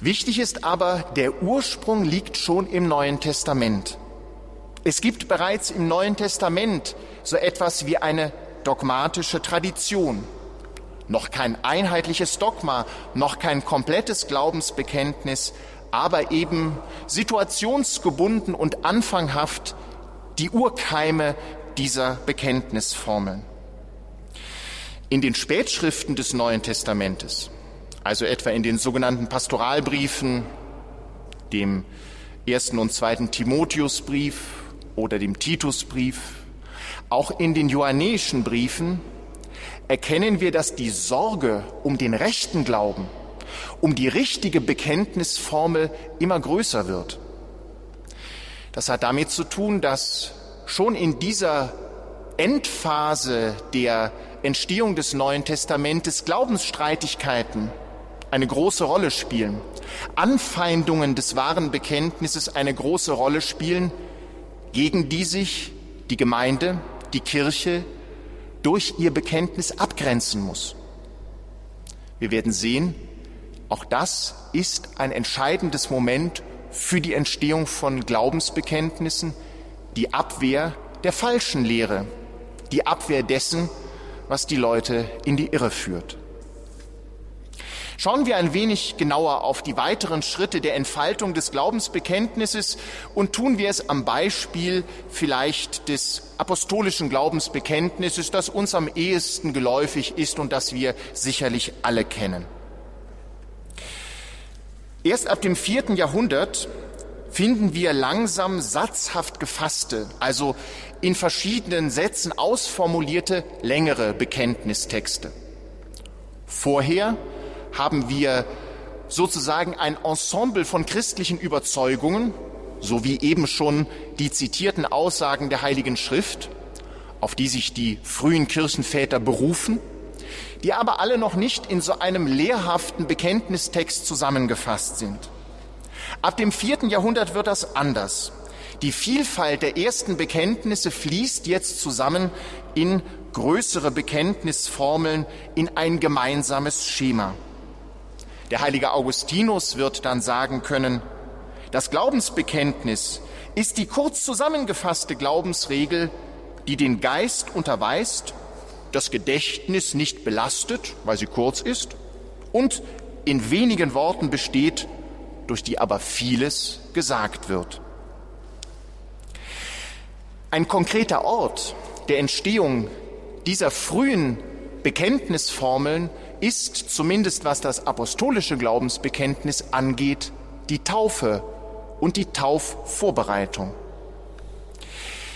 Wichtig 0.00 0.40
ist 0.40 0.64
aber, 0.64 1.04
der 1.14 1.42
Ursprung 1.42 2.04
liegt 2.04 2.36
schon 2.36 2.66
im 2.66 2.88
Neuen 2.88 3.20
Testament. 3.20 3.98
Es 4.82 5.00
gibt 5.00 5.28
bereits 5.28 5.70
im 5.70 5.86
Neuen 5.86 6.16
Testament 6.16 6.96
so 7.22 7.36
etwas 7.36 7.86
wie 7.86 7.98
eine 7.98 8.32
dogmatische 8.64 9.40
Tradition. 9.40 10.24
Noch 11.06 11.30
kein 11.30 11.62
einheitliches 11.64 12.38
Dogma, 12.38 12.84
noch 13.14 13.38
kein 13.38 13.64
komplettes 13.64 14.26
Glaubensbekenntnis, 14.26 15.52
aber 15.92 16.32
eben 16.32 16.76
situationsgebunden 17.06 18.54
und 18.54 18.84
anfanghaft 18.84 19.76
die 20.38 20.50
Urkeime 20.50 21.36
dieser 21.76 22.16
Bekenntnisformeln. 22.26 23.44
In 25.12 25.20
den 25.20 25.34
Spätschriften 25.34 26.14
des 26.14 26.34
Neuen 26.34 26.62
Testamentes, 26.62 27.50
also 28.04 28.24
etwa 28.24 28.50
in 28.50 28.62
den 28.62 28.78
sogenannten 28.78 29.28
Pastoralbriefen, 29.28 30.44
dem 31.52 31.84
ersten 32.46 32.78
und 32.78 32.92
zweiten 32.92 33.32
Timotheusbrief 33.32 34.36
oder 34.94 35.18
dem 35.18 35.36
Titusbrief, 35.40 36.20
auch 37.08 37.40
in 37.40 37.54
den 37.54 37.68
johannäischen 37.68 38.44
Briefen, 38.44 39.00
erkennen 39.88 40.40
wir, 40.40 40.52
dass 40.52 40.76
die 40.76 40.90
Sorge 40.90 41.64
um 41.82 41.98
den 41.98 42.14
rechten 42.14 42.64
Glauben, 42.64 43.08
um 43.80 43.96
die 43.96 44.06
richtige 44.06 44.60
Bekenntnisformel 44.60 45.90
immer 46.20 46.38
größer 46.38 46.86
wird. 46.86 47.18
Das 48.70 48.88
hat 48.88 49.02
damit 49.02 49.32
zu 49.32 49.42
tun, 49.42 49.80
dass 49.80 50.34
schon 50.66 50.94
in 50.94 51.18
dieser 51.18 51.72
Endphase 52.36 53.56
der 53.74 54.12
Entstehung 54.42 54.94
des 54.94 55.12
Neuen 55.12 55.44
Testamentes 55.44 56.24
Glaubensstreitigkeiten 56.24 57.70
eine 58.30 58.46
große 58.46 58.84
Rolle 58.84 59.10
spielen, 59.10 59.60
Anfeindungen 60.14 61.14
des 61.14 61.36
wahren 61.36 61.70
Bekenntnisses 61.70 62.54
eine 62.54 62.72
große 62.72 63.12
Rolle 63.12 63.40
spielen, 63.40 63.90
gegen 64.72 65.08
die 65.08 65.24
sich 65.24 65.72
die 66.08 66.16
Gemeinde, 66.16 66.78
die 67.12 67.20
Kirche 67.20 67.84
durch 68.62 68.94
ihr 68.98 69.12
Bekenntnis 69.12 69.78
abgrenzen 69.78 70.40
muss. 70.40 70.76
Wir 72.18 72.30
werden 72.30 72.52
sehen, 72.52 72.94
auch 73.68 73.84
das 73.84 74.34
ist 74.52 74.98
ein 74.98 75.12
entscheidendes 75.12 75.90
Moment 75.90 76.42
für 76.70 77.00
die 77.00 77.14
Entstehung 77.14 77.66
von 77.66 78.06
Glaubensbekenntnissen, 78.06 79.34
die 79.96 80.14
Abwehr 80.14 80.74
der 81.02 81.12
falschen 81.12 81.64
Lehre, 81.64 82.06
die 82.72 82.86
Abwehr 82.86 83.22
dessen, 83.22 83.68
was 84.30 84.46
die 84.46 84.56
Leute 84.56 85.10
in 85.24 85.36
die 85.36 85.48
Irre 85.48 85.72
führt. 85.72 86.16
Schauen 87.96 88.26
wir 88.26 88.36
ein 88.36 88.54
wenig 88.54 88.94
genauer 88.96 89.42
auf 89.42 89.60
die 89.60 89.76
weiteren 89.76 90.22
Schritte 90.22 90.60
der 90.60 90.76
Entfaltung 90.76 91.34
des 91.34 91.50
Glaubensbekenntnisses 91.50 92.78
und 93.16 93.32
tun 93.32 93.58
wir 93.58 93.68
es 93.68 93.88
am 93.88 94.04
Beispiel 94.04 94.84
vielleicht 95.10 95.88
des 95.88 96.22
apostolischen 96.38 97.10
Glaubensbekenntnisses, 97.10 98.30
das 98.30 98.48
uns 98.48 98.76
am 98.76 98.88
ehesten 98.94 99.52
geläufig 99.52 100.16
ist 100.16 100.38
und 100.38 100.52
das 100.52 100.72
wir 100.72 100.94
sicherlich 101.12 101.72
alle 101.82 102.04
kennen. 102.04 102.46
Erst 105.02 105.26
ab 105.26 105.42
dem 105.42 105.56
vierten 105.56 105.96
Jahrhundert 105.96 106.68
finden 107.30 107.74
wir 107.74 107.92
langsam 107.92 108.60
satzhaft 108.60 109.40
gefasste, 109.40 110.08
also 110.18 110.56
in 111.00 111.14
verschiedenen 111.14 111.90
Sätzen 111.90 112.36
ausformulierte 112.36 113.44
längere 113.62 114.12
Bekenntnistexte. 114.12 115.32
Vorher 116.46 117.16
haben 117.76 118.08
wir 118.08 118.44
sozusagen 119.08 119.74
ein 119.74 119.96
Ensemble 120.04 120.64
von 120.64 120.86
christlichen 120.86 121.38
Überzeugungen, 121.38 122.34
so 122.80 123.04
wie 123.04 123.20
eben 123.20 123.46
schon 123.46 123.86
die 124.18 124.30
zitierten 124.30 124.86
Aussagen 124.86 125.50
der 125.50 125.62
Heiligen 125.62 125.96
Schrift, 125.96 126.48
auf 127.20 127.34
die 127.34 127.48
sich 127.48 127.72
die 127.72 127.98
frühen 128.02 128.48
Kirchenväter 128.48 129.20
berufen, 129.20 129.78
die 130.62 130.72
aber 130.72 131.00
alle 131.00 131.18
noch 131.18 131.34
nicht 131.34 131.66
in 131.70 131.80
so 131.80 131.98
einem 131.98 132.26
lehrhaften 132.26 133.06
Bekenntnistext 133.06 134.06
zusammengefasst 134.06 134.98
sind. 134.98 135.18
Ab 136.22 136.36
dem 136.36 136.52
vierten 136.52 136.90
Jahrhundert 136.90 137.34
wird 137.34 137.46
das 137.46 137.76
anders. 137.76 138.32
Die 138.82 138.92
Vielfalt 138.92 139.62
der 139.62 139.78
ersten 139.78 140.16
Bekenntnisse 140.16 140.90
fließt 140.90 141.46
jetzt 141.46 141.80
zusammen 141.80 142.30
in 142.74 143.02
größere 143.32 143.90
Bekenntnisformeln, 143.90 145.26
in 145.54 145.76
ein 145.76 146.00
gemeinsames 146.00 146.86
Schema. 146.86 147.34
Der 148.50 148.60
heilige 148.60 148.92
Augustinus 148.92 149.76
wird 149.76 150.04
dann 150.04 150.20
sagen 150.20 150.62
können, 150.62 151.02
das 151.70 151.90
Glaubensbekenntnis 151.90 153.20
ist 153.54 153.78
die 153.78 153.86
kurz 153.86 154.24
zusammengefasste 154.24 155.16
Glaubensregel, 155.16 156.10
die 156.66 156.76
den 156.76 157.00
Geist 157.00 157.54
unterweist, 157.54 158.34
das 158.92 159.10
Gedächtnis 159.10 159.94
nicht 159.94 160.24
belastet, 160.24 160.94
weil 161.04 161.16
sie 161.16 161.26
kurz 161.26 161.60
ist, 161.60 161.96
und 162.52 162.82
in 163.24 163.50
wenigen 163.50 163.94
Worten 163.94 164.30
besteht, 164.30 164.88
durch 165.50 165.62
die 165.64 165.78
aber 165.78 165.98
vieles 165.98 166.80
gesagt 166.92 167.48
wird. 167.48 167.80
Ein 170.52 170.68
konkreter 170.68 171.24
Ort 171.24 171.74
der 172.08 172.18
Entstehung 172.18 172.88
dieser 173.46 173.70
frühen 173.70 174.38
Bekenntnisformeln 174.82 176.08
ist, 176.40 176.76
zumindest 176.94 177.44
was 177.44 177.60
das 177.60 177.86
apostolische 177.86 178.56
Glaubensbekenntnis 178.56 179.72
angeht, 179.72 180.32
die 180.68 180.78
Taufe 180.78 181.42
und 181.98 182.16
die 182.16 182.26
Taufvorbereitung. 182.26 183.74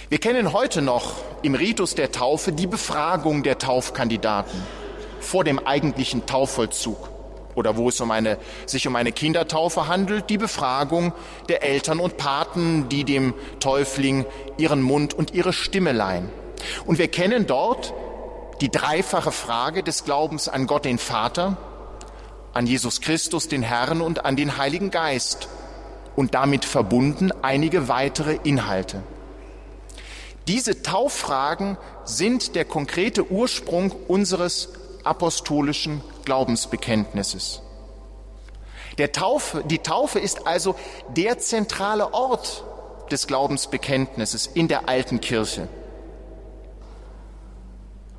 Wir 0.08 0.18
kennen 0.18 0.52
heute 0.52 0.80
noch 0.80 1.14
im 1.42 1.54
Ritus 1.54 1.94
der 1.94 2.12
Taufe 2.12 2.52
die 2.52 2.66
Befragung 2.66 3.42
der 3.42 3.58
Taufkandidaten 3.58 4.62
vor 5.20 5.44
dem 5.44 5.58
eigentlichen 5.58 6.26
Taufvollzug 6.26 7.13
oder 7.54 7.76
wo 7.76 7.88
es 7.88 8.00
um 8.00 8.10
eine, 8.10 8.38
sich 8.66 8.86
um 8.86 8.96
eine 8.96 9.12
Kindertaufe 9.12 9.88
handelt, 9.88 10.30
die 10.30 10.38
Befragung 10.38 11.12
der 11.48 11.62
Eltern 11.62 12.00
und 12.00 12.16
Paten, 12.16 12.88
die 12.88 13.04
dem 13.04 13.34
Täufling 13.60 14.24
ihren 14.56 14.82
Mund 14.82 15.14
und 15.14 15.34
ihre 15.34 15.52
Stimme 15.52 15.92
leihen. 15.92 16.30
Und 16.86 16.98
wir 16.98 17.08
kennen 17.08 17.46
dort 17.46 17.92
die 18.60 18.70
dreifache 18.70 19.32
Frage 19.32 19.82
des 19.82 20.04
Glaubens 20.04 20.48
an 20.48 20.66
Gott 20.66 20.84
den 20.84 20.98
Vater, 20.98 21.56
an 22.52 22.66
Jesus 22.66 23.00
Christus 23.00 23.48
den 23.48 23.62
Herrn 23.62 24.00
und 24.00 24.24
an 24.24 24.36
den 24.36 24.56
Heiligen 24.56 24.90
Geist 24.90 25.48
und 26.16 26.34
damit 26.34 26.64
verbunden 26.64 27.32
einige 27.42 27.88
weitere 27.88 28.38
Inhalte. 28.44 29.02
Diese 30.46 30.82
Tauffragen 30.82 31.78
sind 32.04 32.54
der 32.54 32.64
konkrete 32.64 33.30
Ursprung 33.30 33.92
unseres 34.08 34.70
apostolischen 35.02 36.02
Glaubensbekenntnisses. 36.24 37.62
Der 38.98 39.12
Taufe, 39.12 39.64
die 39.64 39.78
Taufe 39.78 40.18
ist 40.18 40.46
also 40.46 40.76
der 41.16 41.38
zentrale 41.38 42.14
Ort 42.14 42.64
des 43.10 43.26
Glaubensbekenntnisses 43.26 44.46
in 44.46 44.68
der 44.68 44.88
alten 44.88 45.20
Kirche. 45.20 45.68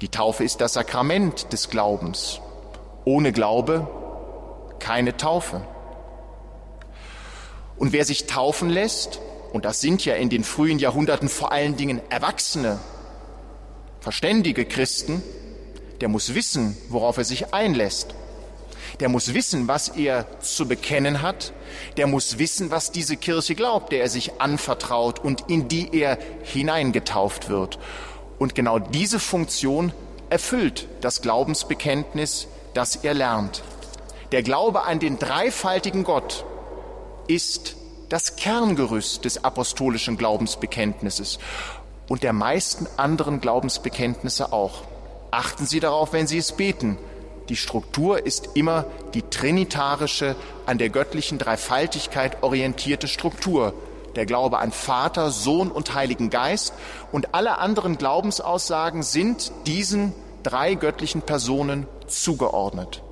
Die 0.01 0.09
Taufe 0.09 0.43
ist 0.43 0.59
das 0.59 0.73
Sakrament 0.73 1.53
des 1.53 1.69
Glaubens. 1.69 2.41
Ohne 3.05 3.31
Glaube 3.31 3.87
keine 4.79 5.17
Taufe. 5.17 5.61
Und 7.77 7.91
wer 7.91 8.05
sich 8.05 8.27
taufen 8.27 8.69
lässt, 8.69 9.19
und 9.51 9.65
das 9.65 9.81
sind 9.81 10.03
ja 10.05 10.15
in 10.15 10.29
den 10.29 10.43
frühen 10.43 10.79
Jahrhunderten 10.79 11.29
vor 11.29 11.51
allen 11.51 11.77
Dingen 11.77 12.01
erwachsene, 12.09 12.79
verständige 13.99 14.65
Christen, 14.65 15.23
der 16.01 16.09
muss 16.09 16.33
wissen, 16.35 16.77
worauf 16.89 17.17
er 17.17 17.23
sich 17.23 17.53
einlässt. 17.53 18.13
Der 18.99 19.09
muss 19.09 19.33
wissen, 19.33 19.67
was 19.67 19.89
er 19.89 20.25
zu 20.41 20.67
bekennen 20.67 21.21
hat. 21.21 21.51
Der 21.97 22.07
muss 22.07 22.37
wissen, 22.37 22.71
was 22.71 22.91
diese 22.91 23.17
Kirche 23.17 23.55
glaubt, 23.55 23.91
der 23.91 24.01
er 24.01 24.09
sich 24.09 24.39
anvertraut 24.39 25.19
und 25.19 25.49
in 25.49 25.67
die 25.67 25.89
er 25.97 26.17
hineingetauft 26.43 27.49
wird. 27.49 27.77
Und 28.39 28.55
genau 28.55 28.79
diese 28.79 29.19
Funktion 29.19 29.91
erfüllt 30.29 30.87
das 31.01 31.21
Glaubensbekenntnis, 31.21 32.47
das 32.73 32.97
er 32.97 33.13
lernt. 33.13 33.63
Der 34.31 34.43
Glaube 34.43 34.83
an 34.83 34.99
den 34.99 35.19
dreifaltigen 35.19 36.03
Gott 36.03 36.45
ist 37.27 37.75
das 38.09 38.35
Kerngerüst 38.35 39.25
des 39.25 39.43
apostolischen 39.43 40.17
Glaubensbekenntnisses 40.17 41.39
und 42.07 42.23
der 42.23 42.33
meisten 42.33 42.87
anderen 42.97 43.41
Glaubensbekenntnisse 43.41 44.53
auch. 44.53 44.83
Achten 45.35 45.65
Sie 45.65 45.81
darauf, 45.81 46.13
wenn 46.13 46.27
Sie 46.27 46.37
es 46.37 46.53
beten. 46.53 46.97
Die 47.49 47.57
Struktur 47.57 48.25
ist 48.25 48.51
immer 48.53 48.85
die 49.13 49.21
trinitarische, 49.21 50.33
an 50.65 50.77
der 50.77 50.87
göttlichen 50.87 51.39
Dreifaltigkeit 51.39 52.41
orientierte 52.41 53.09
Struktur. 53.09 53.73
Der 54.15 54.25
Glaube 54.25 54.59
an 54.59 54.71
Vater, 54.71 55.31
Sohn 55.31 55.71
und 55.71 55.93
Heiligen 55.93 56.29
Geist 56.29 56.73
und 57.11 57.35
alle 57.35 57.57
anderen 57.57 57.97
Glaubensaussagen 57.97 59.03
sind 59.03 59.51
diesen 59.67 60.13
drei 60.41 60.75
göttlichen 60.75 61.21
Personen 61.21 61.85
zugeordnet. 62.07 63.03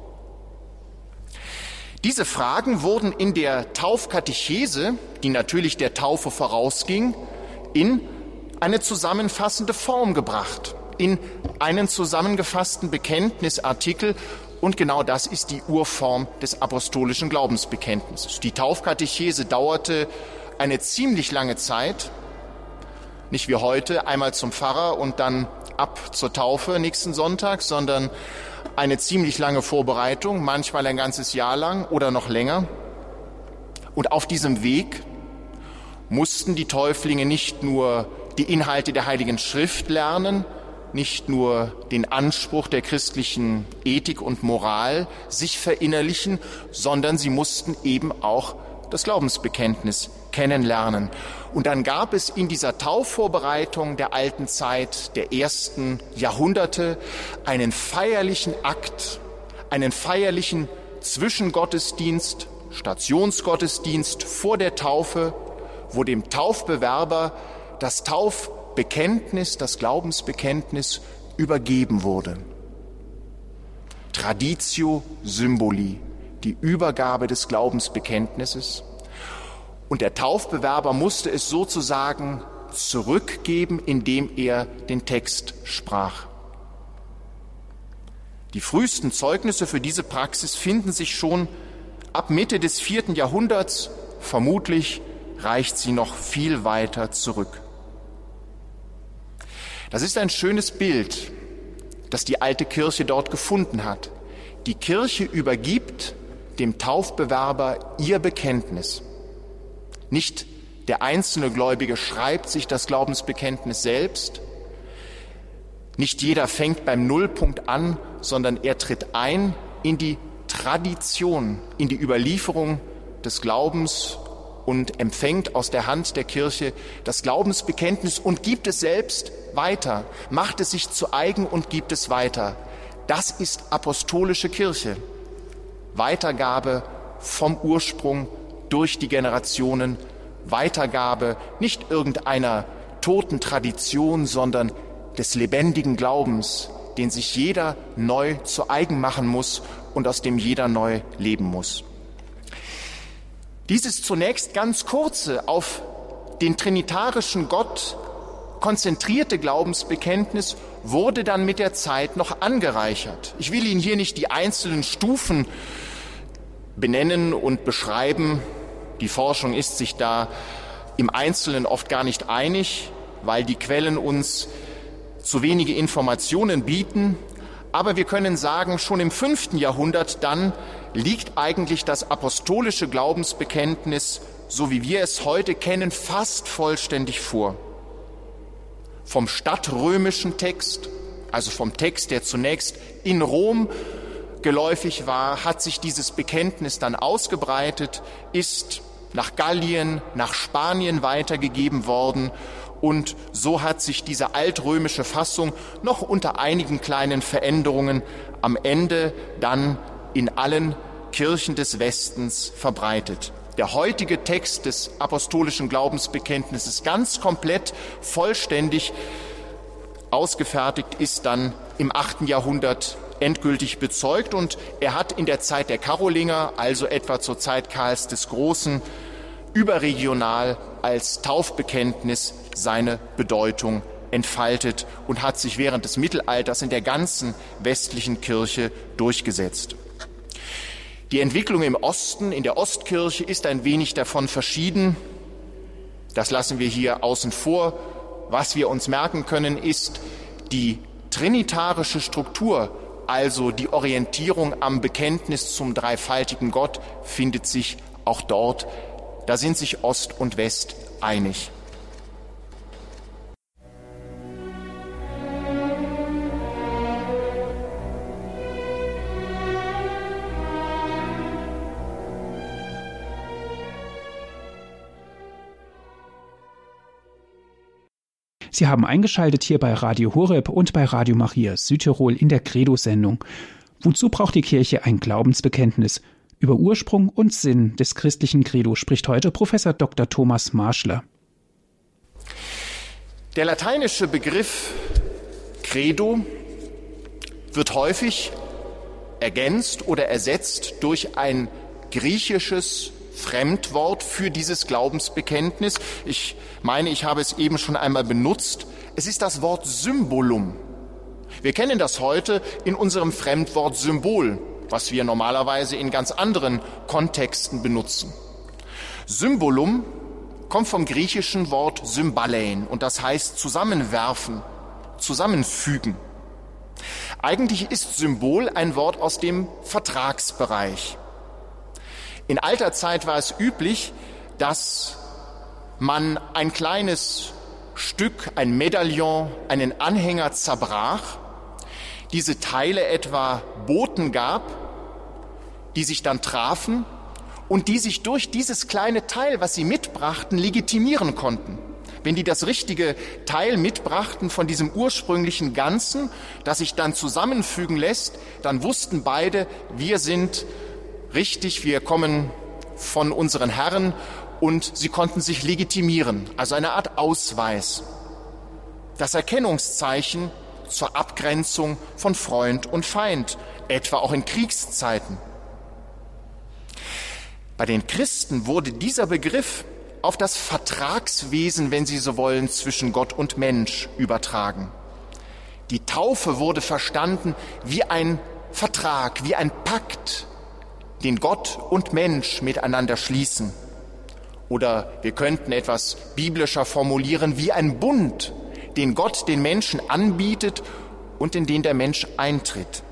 Diese 2.05 2.23
Fragen 2.23 2.83
wurden 2.83 3.11
in 3.11 3.33
der 3.33 3.73
Taufkatechese, 3.73 4.93
die 5.23 5.29
natürlich 5.29 5.75
der 5.75 5.93
Taufe 5.93 6.31
vorausging, 6.31 7.15
in 7.73 7.99
eine 8.61 8.79
zusammenfassende 8.79 9.73
Form 9.73 10.13
gebracht 10.13 10.75
in 10.97 11.19
einen 11.59 11.87
zusammengefassten 11.87 12.91
Bekenntnisartikel 12.91 14.15
und 14.61 14.77
genau 14.77 15.03
das 15.03 15.27
ist 15.27 15.51
die 15.51 15.61
Urform 15.67 16.27
des 16.41 16.61
apostolischen 16.61 17.29
Glaubensbekenntnisses. 17.29 18.39
Die 18.39 18.53
Taufkatechese 18.53 19.43
dauerte 19.45 20.07
eine 20.57 20.79
ziemlich 20.79 21.31
lange 21.31 21.57
Zeit, 21.57 22.11
nicht 23.29 23.49
wie 23.49 23.55
heute, 23.55 24.07
einmal 24.07 24.33
zum 24.33 24.51
Pfarrer 24.51 24.97
und 24.97 25.19
dann 25.19 25.47
ab 25.75 26.15
zur 26.15 26.31
Taufe 26.31 26.79
nächsten 26.79 27.13
Sonntag, 27.13 27.61
sondern 27.61 28.09
eine 28.75 28.97
ziemlich 28.97 29.37
lange 29.37 29.61
Vorbereitung, 29.61 30.43
manchmal 30.43 30.87
ein 30.87 30.95
ganzes 30.97 31.33
Jahr 31.33 31.57
lang 31.57 31.85
oder 31.89 32.11
noch 32.11 32.29
länger. 32.29 32.65
Und 33.95 34.11
auf 34.11 34.25
diesem 34.25 34.63
Weg 34.63 35.03
mussten 36.09 36.55
die 36.55 36.65
Täuflinge 36.65 37.25
nicht 37.25 37.63
nur 37.63 38.07
die 38.37 38.43
Inhalte 38.43 38.93
der 38.93 39.05
Heiligen 39.05 39.37
Schrift 39.37 39.89
lernen, 39.89 40.45
nicht 40.93 41.29
nur 41.29 41.71
den 41.91 42.11
Anspruch 42.11 42.67
der 42.67 42.81
christlichen 42.81 43.65
Ethik 43.83 44.21
und 44.21 44.43
Moral 44.43 45.07
sich 45.27 45.59
verinnerlichen, 45.59 46.39
sondern 46.71 47.17
sie 47.17 47.29
mussten 47.29 47.75
eben 47.83 48.11
auch 48.23 48.55
das 48.89 49.03
Glaubensbekenntnis 49.03 50.11
kennenlernen. 50.31 51.09
Und 51.53 51.65
dann 51.65 51.83
gab 51.83 52.13
es 52.13 52.29
in 52.29 52.47
dieser 52.47 52.77
Taufvorbereitung 52.77 53.97
der 53.97 54.13
alten 54.13 54.47
Zeit, 54.47 55.15
der 55.15 55.33
ersten 55.33 55.99
Jahrhunderte, 56.15 56.97
einen 57.45 57.71
feierlichen 57.71 58.53
Akt, 58.63 59.19
einen 59.69 59.91
feierlichen 59.91 60.67
Zwischengottesdienst, 61.01 62.47
Stationsgottesdienst 62.71 64.23
vor 64.23 64.57
der 64.57 64.75
Taufe, 64.75 65.33
wo 65.91 66.03
dem 66.03 66.29
Taufbewerber 66.29 67.33
das 67.79 68.03
Tauf 68.03 68.49
Bekenntnis, 68.75 69.57
das 69.57 69.77
Glaubensbekenntnis 69.77 71.01
übergeben 71.37 72.03
wurde. 72.03 72.37
Traditio 74.11 75.03
Symboli, 75.23 75.99
die 76.43 76.55
Übergabe 76.61 77.27
des 77.27 77.47
Glaubensbekenntnisses. 77.47 78.83
Und 79.89 80.01
der 80.01 80.13
Taufbewerber 80.13 80.93
musste 80.93 81.29
es 81.31 81.49
sozusagen 81.49 82.41
zurückgeben, 82.71 83.79
indem 83.79 84.29
er 84.37 84.65
den 84.65 85.05
Text 85.05 85.53
sprach. 85.63 86.27
Die 88.53 88.61
frühesten 88.61 89.11
Zeugnisse 89.11 89.65
für 89.65 89.81
diese 89.81 90.03
Praxis 90.03 90.53
finden 90.53 90.91
sich 90.91 91.15
schon 91.15 91.47
ab 92.13 92.29
Mitte 92.29 92.59
des 92.59 92.79
vierten 92.79 93.15
Jahrhunderts. 93.15 93.89
Vermutlich 94.19 95.01
reicht 95.39 95.77
sie 95.77 95.91
noch 95.91 96.15
viel 96.15 96.63
weiter 96.63 97.11
zurück. 97.11 97.62
Das 99.93 100.01
ist 100.01 100.17
ein 100.17 100.31
schönes 100.31 100.71
Bild, 100.71 101.31
das 102.09 102.25
die 102.25 102.41
alte 102.41 102.65
Kirche 102.65 103.05
dort 103.05 103.29
gefunden 103.29 103.83
hat. 103.83 104.09
Die 104.65 104.73
Kirche 104.73 105.23
übergibt 105.23 106.15
dem 106.57 106.79
Taufbewerber 106.79 107.93
ihr 107.99 108.17
Bekenntnis. 108.17 109.03
Nicht 110.09 110.47
der 110.87 111.03
einzelne 111.03 111.51
Gläubige 111.51 111.95
schreibt 111.95 112.49
sich 112.49 112.65
das 112.65 112.87
Glaubensbekenntnis 112.87 113.83
selbst. 113.83 114.41
Nicht 115.95 116.23
jeder 116.23 116.47
fängt 116.47 116.85
beim 116.85 117.05
Nullpunkt 117.05 117.69
an, 117.69 117.99
sondern 118.19 118.63
er 118.63 118.79
tritt 118.79 119.13
ein 119.13 119.53
in 119.83 119.99
die 119.99 120.17
Tradition, 120.47 121.59
in 121.77 121.87
die 121.87 122.01
Überlieferung 122.01 122.81
des 123.23 123.41
Glaubens 123.41 124.17
und 124.65 124.99
empfängt 124.99 125.55
aus 125.55 125.69
der 125.69 125.87
Hand 125.87 126.15
der 126.15 126.23
Kirche 126.23 126.73
das 127.03 127.21
Glaubensbekenntnis 127.21 128.19
und 128.19 128.43
gibt 128.43 128.67
es 128.67 128.79
selbst 128.79 129.31
weiter, 129.53 130.05
macht 130.29 130.59
es 130.59 130.71
sich 130.71 130.89
zu 130.89 131.13
eigen 131.13 131.45
und 131.45 131.69
gibt 131.69 131.91
es 131.91 132.09
weiter. 132.09 132.55
Das 133.07 133.31
ist 133.31 133.71
apostolische 133.71 134.49
Kirche. 134.49 134.97
Weitergabe 135.93 136.83
vom 137.19 137.57
Ursprung 137.57 138.27
durch 138.69 138.97
die 138.97 139.07
Generationen, 139.07 139.97
Weitergabe 140.45 141.37
nicht 141.59 141.91
irgendeiner 141.91 142.65
toten 143.01 143.39
Tradition, 143.39 144.25
sondern 144.25 144.71
des 145.17 145.35
lebendigen 145.35 145.95
Glaubens, 145.95 146.69
den 146.97 147.09
sich 147.09 147.35
jeder 147.35 147.75
neu 147.95 148.35
zu 148.43 148.69
eigen 148.69 148.99
machen 148.99 149.27
muss 149.27 149.61
und 149.93 150.07
aus 150.07 150.21
dem 150.21 150.37
jeder 150.37 150.67
neu 150.67 151.01
leben 151.17 151.45
muss. 151.45 151.83
Dieses 153.73 154.03
zunächst 154.03 154.53
ganz 154.53 154.85
kurze 154.85 155.47
auf 155.47 155.81
den 156.41 156.57
trinitarischen 156.57 157.49
Gott 157.49 157.97
konzentrierte 158.59 159.39
Glaubensbekenntnis 159.39 160.57
wurde 160.83 161.23
dann 161.23 161.43
mit 161.43 161.57
der 161.57 161.73
Zeit 161.73 162.15
noch 162.15 162.39
angereichert. 162.41 163.33
Ich 163.39 163.51
will 163.51 163.65
Ihnen 163.65 163.81
hier 163.81 163.95
nicht 163.95 164.15
die 164.17 164.29
einzelnen 164.29 164.83
Stufen 164.83 165.47
benennen 166.75 167.33
und 167.33 167.65
beschreiben. 167.65 168.43
Die 169.01 169.07
Forschung 169.07 169.55
ist 169.55 169.79
sich 169.79 169.95
da 169.95 170.27
im 170.97 171.09
Einzelnen 171.09 171.65
oft 171.65 171.89
gar 171.89 172.03
nicht 172.03 172.29
einig, 172.29 172.91
weil 173.23 173.43
die 173.43 173.55
Quellen 173.55 173.97
uns 173.97 174.49
zu 175.23 175.41
wenige 175.41 175.73
Informationen 175.73 176.61
bieten. 176.61 177.17
Aber 177.71 177.95
wir 177.95 178.05
können 178.05 178.37
sagen, 178.37 178.77
schon 178.77 178.99
im 178.99 179.09
fünften 179.09 179.57
Jahrhundert 179.57 180.23
dann 180.23 180.53
liegt 180.93 181.37
eigentlich 181.37 181.85
das 181.85 182.09
apostolische 182.09 182.87
Glaubensbekenntnis, 182.87 184.21
so 184.47 184.69
wie 184.69 184.83
wir 184.83 185.01
es 185.01 185.25
heute 185.25 185.55
kennen, 185.55 185.91
fast 185.91 186.47
vollständig 186.47 187.19
vor. 187.19 187.55
Vom 189.03 189.27
stadtrömischen 189.27 190.37
Text, 190.37 190.89
also 191.31 191.51
vom 191.51 191.75
Text, 191.75 192.11
der 192.11 192.23
zunächst 192.23 192.77
in 193.03 193.21
Rom 193.21 193.69
geläufig 194.41 195.07
war, 195.07 195.43
hat 195.43 195.61
sich 195.61 195.79
dieses 195.79 196.11
Bekenntnis 196.11 196.79
dann 196.79 196.95
ausgebreitet, 196.95 198.03
ist 198.33 198.81
nach 199.13 199.35
Gallien, 199.35 200.01
nach 200.15 200.33
Spanien 200.33 201.01
weitergegeben 201.01 201.85
worden 201.85 202.31
und 202.81 203.15
so 203.31 203.61
hat 203.61 203.81
sich 203.81 204.03
diese 204.03 204.35
altrömische 204.35 205.05
Fassung 205.05 205.53
noch 205.83 206.01
unter 206.01 206.39
einigen 206.39 206.81
kleinen 206.81 207.21
Veränderungen 207.21 208.03
am 208.41 208.57
Ende 208.61 209.13
dann 209.39 209.77
in 210.13 210.29
allen 210.29 210.75
Kirchen 211.11 211.55
des 211.55 211.79
Westens 211.79 212.51
verbreitet. 212.55 213.31
Der 213.57 213.73
heutige 213.73 214.23
Text 214.23 214.65
des 214.65 214.91
apostolischen 214.99 215.69
Glaubensbekenntnisses 215.69 216.83
ganz 216.83 217.21
komplett, 217.21 217.73
vollständig 218.01 218.93
ausgefertigt 220.09 220.95
ist 220.99 221.25
dann 221.25 221.53
im 221.77 221.95
achten 221.95 222.27
Jahrhundert 222.27 222.97
endgültig 223.19 223.77
bezeugt 223.79 224.33
und 224.33 224.57
er 224.79 224.95
hat 224.95 225.13
in 225.13 225.25
der 225.25 225.39
Zeit 225.39 225.69
der 225.69 225.77
Karolinger, 225.77 226.53
also 226.57 226.87
etwa 226.87 227.19
zur 227.19 227.39
Zeit 227.39 227.69
Karls 227.69 228.07
des 228.07 228.29
Großen, 228.29 228.81
überregional 229.53 230.57
als 230.81 231.21
Taufbekenntnis 231.21 232.33
seine 232.55 232.99
Bedeutung 233.17 233.83
entfaltet 234.11 234.85
und 235.07 235.21
hat 235.21 235.39
sich 235.39 235.57
während 235.57 235.85
des 235.85 235.97
Mittelalters 235.97 236.61
in 236.61 236.69
der 236.69 236.81
ganzen 236.81 237.33
westlichen 237.59 238.21
Kirche 238.21 238.71
durchgesetzt. 238.97 239.75
Die 241.13 241.21
Entwicklung 241.21 241.61
im 241.61 241.75
Osten, 241.75 242.31
in 242.31 242.41
der 242.41 242.57
Ostkirche, 242.57 243.23
ist 243.23 243.45
ein 243.45 243.63
wenig 243.63 243.93
davon 243.93 244.27
verschieden. 244.27 244.95
Das 246.15 246.31
lassen 246.31 246.57
wir 246.57 246.67
hier 246.67 247.03
außen 247.03 247.31
vor. 247.31 247.77
Was 248.29 248.55
wir 248.55 248.67
uns 248.67 248.87
merken 248.87 249.27
können, 249.27 249.59
ist 249.59 249.99
die 250.51 250.79
trinitarische 251.11 252.01
Struktur, 252.01 252.75
also 253.05 253.51
die 253.51 253.71
Orientierung 253.71 254.59
am 254.63 254.81
Bekenntnis 254.81 255.55
zum 255.55 255.75
dreifaltigen 255.75 256.49
Gott, 256.49 256.81
findet 257.03 257.45
sich 257.45 257.77
auch 258.05 258.23
dort. 258.23 258.65
Da 259.27 259.37
sind 259.37 259.55
sich 259.55 259.83
Ost 259.83 260.19
und 260.19 260.37
West 260.37 260.75
einig. 260.99 261.51
Sie 278.55 278.67
haben 278.67 278.85
eingeschaltet 278.85 279.43
hier 279.43 279.57
bei 279.57 279.73
Radio 279.73 280.13
Horeb 280.13 280.47
und 280.47 280.73
bei 280.73 280.85
Radio 280.85 281.15
Maria 281.15 281.57
Südtirol 281.57 282.15
in 282.15 282.29
der 282.29 282.39
Credo-Sendung. 282.39 283.25
Wozu 283.81 284.09
braucht 284.09 284.35
die 284.35 284.41
Kirche 284.41 284.85
ein 284.85 284.99
Glaubensbekenntnis? 284.99 286.03
Über 286.37 286.53
Ursprung 286.53 287.09
und 287.09 287.33
Sinn 287.33 287.75
des 287.77 287.95
christlichen 287.95 288.43
Credo 288.43 288.75
spricht 288.75 289.07
heute 289.07 289.31
Professor 289.31 289.73
Dr. 289.73 290.07
Thomas 290.07 290.53
Marschler. 290.53 291.03
Der 293.35 293.45
lateinische 293.45 294.07
Begriff 294.07 294.71
Credo 295.63 296.19
wird 297.53 297.73
häufig 297.73 298.31
ergänzt 299.19 299.87
oder 299.87 300.05
ersetzt 300.05 300.75
durch 300.81 301.17
ein 301.17 301.47
griechisches 301.89 302.91
Fremdwort 303.15 304.03
für 304.03 304.31
dieses 304.31 304.67
Glaubensbekenntnis. 304.67 305.75
Ich 306.05 306.35
meine, 306.61 306.89
ich 306.89 307.03
habe 307.03 307.21
es 307.21 307.33
eben 307.33 307.57
schon 307.57 307.75
einmal 307.75 308.03
benutzt. 308.03 308.67
Es 308.95 309.07
ist 309.07 309.21
das 309.21 309.41
Wort 309.41 309.65
Symbolum. 309.65 310.55
Wir 311.41 311.53
kennen 311.53 311.79
das 311.79 311.99
heute 311.99 312.41
in 312.65 312.75
unserem 312.75 313.11
Fremdwort 313.11 313.75
Symbol, 313.75 314.39
was 314.69 314.91
wir 314.91 315.03
normalerweise 315.03 315.75
in 315.75 315.91
ganz 315.91 316.11
anderen 316.11 316.61
Kontexten 316.87 317.61
benutzen. 317.61 318.13
Symbolum 319.05 319.83
kommt 320.49 320.67
vom 320.67 320.85
griechischen 320.85 321.51
Wort 321.51 321.81
Symbalein 321.85 322.67
und 322.67 322.83
das 322.83 323.01
heißt 323.01 323.37
zusammenwerfen, 323.37 324.41
zusammenfügen. 324.97 325.95
Eigentlich 327.21 327.71
ist 327.71 327.97
Symbol 327.97 328.49
ein 328.49 328.75
Wort 328.75 329.01
aus 329.01 329.19
dem 329.19 329.47
Vertragsbereich. 329.63 330.97
In 332.27 332.39
alter 332.39 332.71
Zeit 332.71 333.05
war 333.05 333.17
es 333.17 333.33
üblich, 333.37 333.91
dass 334.37 334.97
man 335.79 336.17
ein 336.33 336.53
kleines 336.53 337.33
Stück, 337.75 338.31
ein 338.35 338.57
Medaillon, 338.57 339.29
einen 339.49 339.81
Anhänger 339.81 340.31
zerbrach, 340.31 341.17
diese 342.13 342.39
Teile 342.39 342.85
etwa 342.87 343.41
Boten 343.67 344.11
gab, 344.11 344.43
die 345.75 345.83
sich 345.83 346.01
dann 346.01 346.21
trafen 346.21 346.85
und 347.49 347.67
die 347.67 347.79
sich 347.79 348.03
durch 348.03 348.31
dieses 348.31 348.67
kleine 348.67 349.05
Teil, 349.07 349.41
was 349.41 349.55
sie 349.55 349.65
mitbrachten, 349.65 350.37
legitimieren 350.37 351.15
konnten. 351.15 351.57
Wenn 352.03 352.15
die 352.15 352.23
das 352.23 352.45
richtige 352.45 352.95
Teil 353.25 353.57
mitbrachten 353.57 354.29
von 354.29 354.47
diesem 354.47 354.69
ursprünglichen 354.71 355.53
Ganzen, 355.53 356.09
das 356.43 356.59
sich 356.59 356.75
dann 356.75 356.93
zusammenfügen 356.93 357.75
lässt, 357.75 358.17
dann 358.43 358.63
wussten 358.63 359.03
beide, 359.03 359.47
wir 359.75 359.99
sind 359.99 360.45
richtig, 361.13 361.63
wir 361.63 361.79
kommen 361.79 362.31
von 362.75 363.11
unseren 363.11 363.49
Herren 363.49 363.93
und 364.39 364.75
sie 364.75 364.89
konnten 364.89 365.21
sich 365.21 365.43
legitimieren, 365.43 366.29
also 366.37 366.55
eine 366.55 366.71
Art 366.71 366.97
Ausweis. 366.97 367.83
das 368.97 369.13
Erkennungszeichen 369.13 370.31
zur 370.67 370.95
Abgrenzung 370.95 371.77
von 371.97 372.15
Freund 372.15 372.65
und 372.65 372.85
Feind, 372.85 373.37
etwa 373.67 373.97
auch 373.97 374.11
in 374.11 374.25
Kriegszeiten. 374.25 375.17
Bei 377.57 377.65
den 377.65 377.85
Christen 377.87 378.45
wurde 378.45 378.71
dieser 378.71 379.07
Begriff 379.07 379.65
auf 380.01 380.17
das 380.17 380.35
Vertragswesen, 380.35 381.71
wenn 381.71 381.85
Sie 381.85 381.97
so 381.97 382.17
wollen, 382.17 382.49
zwischen 382.49 382.91
Gott 382.91 383.13
und 383.13 383.37
Mensch 383.37 383.87
übertragen. 383.97 384.71
Die 385.69 385.79
Taufe 385.79 386.39
wurde 386.39 386.61
verstanden 386.61 387.35
wie 387.63 387.83
ein 387.83 388.19
Vertrag, 388.51 389.23
wie 389.23 389.35
ein 389.35 389.51
Pakt, 389.63 390.27
den 391.03 391.19
Gott 391.19 391.59
und 391.69 391.93
Mensch 391.93 392.41
miteinander 392.41 392.97
schließen. 392.97 393.53
Oder 394.49 394.91
wir 395.01 395.11
könnten 395.11 395.51
etwas 395.51 395.97
biblischer 396.15 396.65
formulieren 396.65 397.37
wie 397.37 397.51
ein 397.51 397.79
Bund, 397.79 398.33
den 398.77 398.95
Gott 398.95 399.27
den 399.27 399.41
Menschen 399.41 399.81
anbietet 399.89 400.63
und 401.19 401.35
in 401.35 401.45
den 401.45 401.63
der 401.63 401.73
Mensch 401.73 402.07
eintritt. 402.17 402.83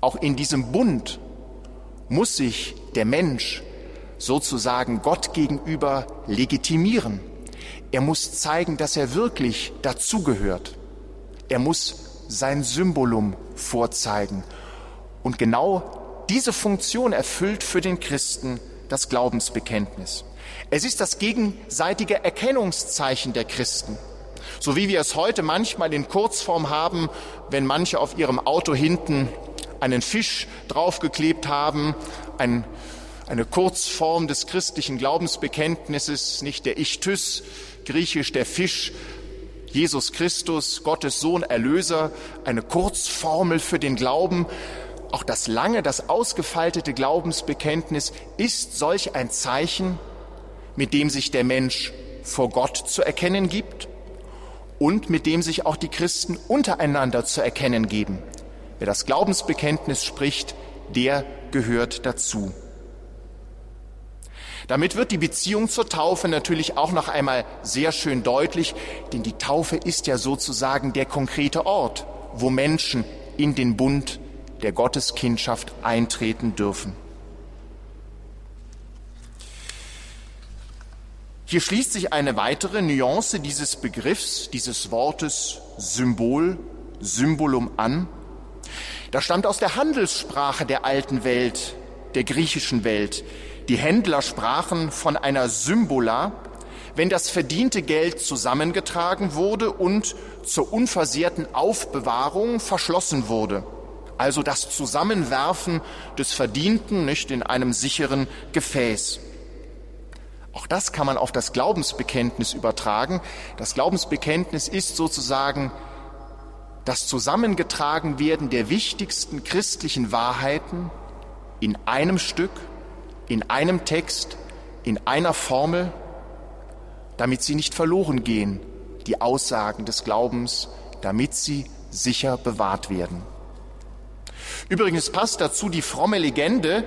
Auch 0.00 0.16
in 0.16 0.36
diesem 0.36 0.72
Bund 0.72 1.18
muss 2.08 2.36
sich 2.36 2.74
der 2.94 3.04
Mensch 3.04 3.62
sozusagen 4.18 5.02
Gott 5.02 5.34
gegenüber 5.34 6.06
legitimieren. 6.26 7.20
Er 7.90 8.00
muss 8.00 8.38
zeigen, 8.40 8.76
dass 8.76 8.96
er 8.96 9.14
wirklich 9.14 9.72
dazugehört. 9.82 10.76
Er 11.48 11.58
muss 11.58 12.22
sein 12.28 12.62
Symbolum 12.62 13.36
vorzeigen. 13.54 14.42
Und 15.22 15.38
genau 15.38 16.03
diese 16.28 16.52
Funktion 16.52 17.12
erfüllt 17.12 17.62
für 17.62 17.80
den 17.80 18.00
Christen 18.00 18.60
das 18.88 19.08
Glaubensbekenntnis. 19.08 20.24
Es 20.70 20.84
ist 20.84 21.00
das 21.00 21.18
gegenseitige 21.18 22.24
Erkennungszeichen 22.24 23.32
der 23.32 23.44
Christen. 23.44 23.98
So 24.60 24.76
wie 24.76 24.88
wir 24.88 25.00
es 25.00 25.14
heute 25.14 25.42
manchmal 25.42 25.92
in 25.92 26.08
Kurzform 26.08 26.70
haben, 26.70 27.08
wenn 27.50 27.66
manche 27.66 27.98
auf 27.98 28.18
ihrem 28.18 28.38
Auto 28.38 28.74
hinten 28.74 29.28
einen 29.80 30.02
Fisch 30.02 30.46
draufgeklebt 30.68 31.48
haben, 31.48 31.94
ein, 32.38 32.64
eine 33.26 33.44
Kurzform 33.44 34.28
des 34.28 34.46
christlichen 34.46 34.98
Glaubensbekenntnisses, 34.98 36.42
nicht 36.42 36.66
der 36.66 36.78
Ichthys, 36.78 37.42
griechisch 37.84 38.32
der 38.32 38.46
Fisch, 38.46 38.92
Jesus 39.66 40.12
Christus, 40.12 40.84
Gottes 40.84 41.20
Sohn, 41.20 41.42
Erlöser, 41.42 42.12
eine 42.44 42.62
Kurzformel 42.62 43.58
für 43.58 43.78
den 43.78 43.96
Glauben. 43.96 44.46
Auch 45.14 45.22
das 45.22 45.46
lange, 45.46 45.80
das 45.84 46.08
ausgefaltete 46.08 46.92
Glaubensbekenntnis 46.92 48.12
ist 48.36 48.76
solch 48.76 49.14
ein 49.14 49.30
Zeichen, 49.30 49.96
mit 50.74 50.92
dem 50.92 51.08
sich 51.08 51.30
der 51.30 51.44
Mensch 51.44 51.92
vor 52.24 52.48
Gott 52.48 52.76
zu 52.76 53.00
erkennen 53.00 53.48
gibt 53.48 53.86
und 54.80 55.10
mit 55.10 55.26
dem 55.26 55.40
sich 55.40 55.66
auch 55.66 55.76
die 55.76 55.86
Christen 55.86 56.36
untereinander 56.48 57.24
zu 57.24 57.42
erkennen 57.42 57.86
geben. 57.86 58.18
Wer 58.80 58.86
das 58.86 59.06
Glaubensbekenntnis 59.06 60.04
spricht, 60.04 60.56
der 60.96 61.24
gehört 61.52 62.06
dazu. 62.06 62.52
Damit 64.66 64.96
wird 64.96 65.12
die 65.12 65.18
Beziehung 65.18 65.68
zur 65.68 65.88
Taufe 65.88 66.26
natürlich 66.26 66.76
auch 66.76 66.90
noch 66.90 67.06
einmal 67.06 67.44
sehr 67.62 67.92
schön 67.92 68.24
deutlich, 68.24 68.74
denn 69.12 69.22
die 69.22 69.34
Taufe 69.34 69.76
ist 69.76 70.08
ja 70.08 70.18
sozusagen 70.18 70.92
der 70.92 71.06
konkrete 71.06 71.66
Ort, 71.66 72.04
wo 72.34 72.50
Menschen 72.50 73.04
in 73.36 73.54
den 73.54 73.76
Bund 73.76 74.18
der 74.64 74.72
Gotteskindschaft 74.72 75.74
eintreten 75.82 76.56
dürfen. 76.56 76.94
Hier 81.44 81.60
schließt 81.60 81.92
sich 81.92 82.14
eine 82.14 82.36
weitere 82.36 82.80
Nuance 82.80 83.40
dieses 83.40 83.76
Begriffs, 83.76 84.48
dieses 84.48 84.90
Wortes 84.90 85.58
Symbol, 85.76 86.56
Symbolum 86.98 87.72
an. 87.76 88.08
Das 89.10 89.24
stammt 89.24 89.46
aus 89.46 89.58
der 89.58 89.76
Handelssprache 89.76 90.64
der 90.64 90.86
alten 90.86 91.24
Welt, 91.24 91.74
der 92.14 92.24
griechischen 92.24 92.84
Welt. 92.84 93.22
Die 93.68 93.76
Händler 93.76 94.22
sprachen 94.22 94.90
von 94.90 95.18
einer 95.18 95.50
Symbola, 95.50 96.32
wenn 96.96 97.10
das 97.10 97.28
verdiente 97.28 97.82
Geld 97.82 98.18
zusammengetragen 98.18 99.34
wurde 99.34 99.70
und 99.70 100.16
zur 100.42 100.72
unversehrten 100.72 101.54
Aufbewahrung 101.54 102.60
verschlossen 102.60 103.28
wurde. 103.28 103.62
Also 104.18 104.42
das 104.42 104.74
Zusammenwerfen 104.74 105.80
des 106.18 106.32
Verdienten 106.32 107.04
nicht 107.04 107.30
in 107.30 107.42
einem 107.42 107.72
sicheren 107.72 108.26
Gefäß. 108.52 109.20
Auch 110.52 110.66
das 110.66 110.92
kann 110.92 111.06
man 111.06 111.18
auf 111.18 111.32
das 111.32 111.52
Glaubensbekenntnis 111.52 112.54
übertragen. 112.54 113.20
Das 113.56 113.74
Glaubensbekenntnis 113.74 114.68
ist 114.68 114.96
sozusagen 114.96 115.72
das 116.84 117.06
Zusammengetragenwerden 117.08 118.50
der 118.50 118.70
wichtigsten 118.70 119.42
christlichen 119.42 120.12
Wahrheiten 120.12 120.90
in 121.60 121.76
einem 121.86 122.18
Stück 122.18 122.50
in 123.28 123.48
einem 123.50 123.84
Text, 123.84 124.36
in 124.82 125.06
einer 125.06 125.34
Formel, 125.34 125.92
damit 127.16 127.42
sie 127.42 127.54
nicht 127.54 127.74
verloren 127.74 128.24
gehen, 128.24 128.60
die 129.06 129.20
Aussagen 129.20 129.84
des 129.84 130.04
Glaubens, 130.04 130.68
damit 131.00 131.34
sie 131.34 131.66
sicher 131.90 132.36
bewahrt 132.36 132.90
werden. 132.90 133.22
Übrigens 134.68 135.10
passt 135.10 135.40
dazu 135.40 135.68
die 135.68 135.82
fromme 135.82 136.18
Legende, 136.18 136.84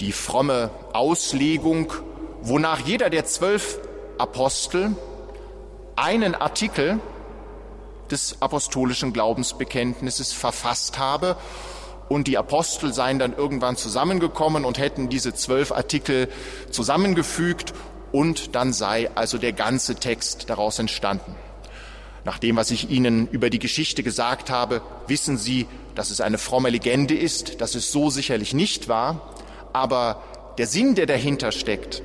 die 0.00 0.12
fromme 0.12 0.70
Auslegung, 0.92 1.92
wonach 2.42 2.80
jeder 2.80 3.10
der 3.10 3.24
zwölf 3.24 3.78
Apostel 4.18 4.94
einen 5.96 6.34
Artikel 6.34 7.00
des 8.10 8.40
apostolischen 8.40 9.12
Glaubensbekenntnisses 9.12 10.32
verfasst 10.32 10.98
habe 10.98 11.36
und 12.08 12.28
die 12.28 12.38
Apostel 12.38 12.92
seien 12.92 13.18
dann 13.18 13.34
irgendwann 13.34 13.76
zusammengekommen 13.76 14.64
und 14.64 14.78
hätten 14.78 15.08
diese 15.08 15.34
zwölf 15.34 15.72
Artikel 15.72 16.28
zusammengefügt 16.70 17.74
und 18.12 18.54
dann 18.54 18.72
sei 18.72 19.10
also 19.14 19.38
der 19.38 19.52
ganze 19.52 19.96
Text 19.96 20.48
daraus 20.48 20.78
entstanden. 20.78 21.34
Nach 22.24 22.38
dem, 22.38 22.56
was 22.56 22.70
ich 22.70 22.90
Ihnen 22.90 23.28
über 23.28 23.50
die 23.50 23.58
Geschichte 23.58 24.02
gesagt 24.02 24.50
habe, 24.50 24.82
wissen 25.06 25.36
Sie, 25.36 25.66
dass 25.96 26.10
es 26.10 26.20
eine 26.20 26.38
fromme 26.38 26.70
Legende 26.70 27.14
ist, 27.14 27.60
dass 27.60 27.74
es 27.74 27.90
so 27.90 28.10
sicherlich 28.10 28.54
nicht 28.54 28.86
war, 28.86 29.34
aber 29.72 30.22
der 30.58 30.66
Sinn, 30.66 30.94
der 30.94 31.06
dahinter 31.06 31.50
steckt, 31.50 32.02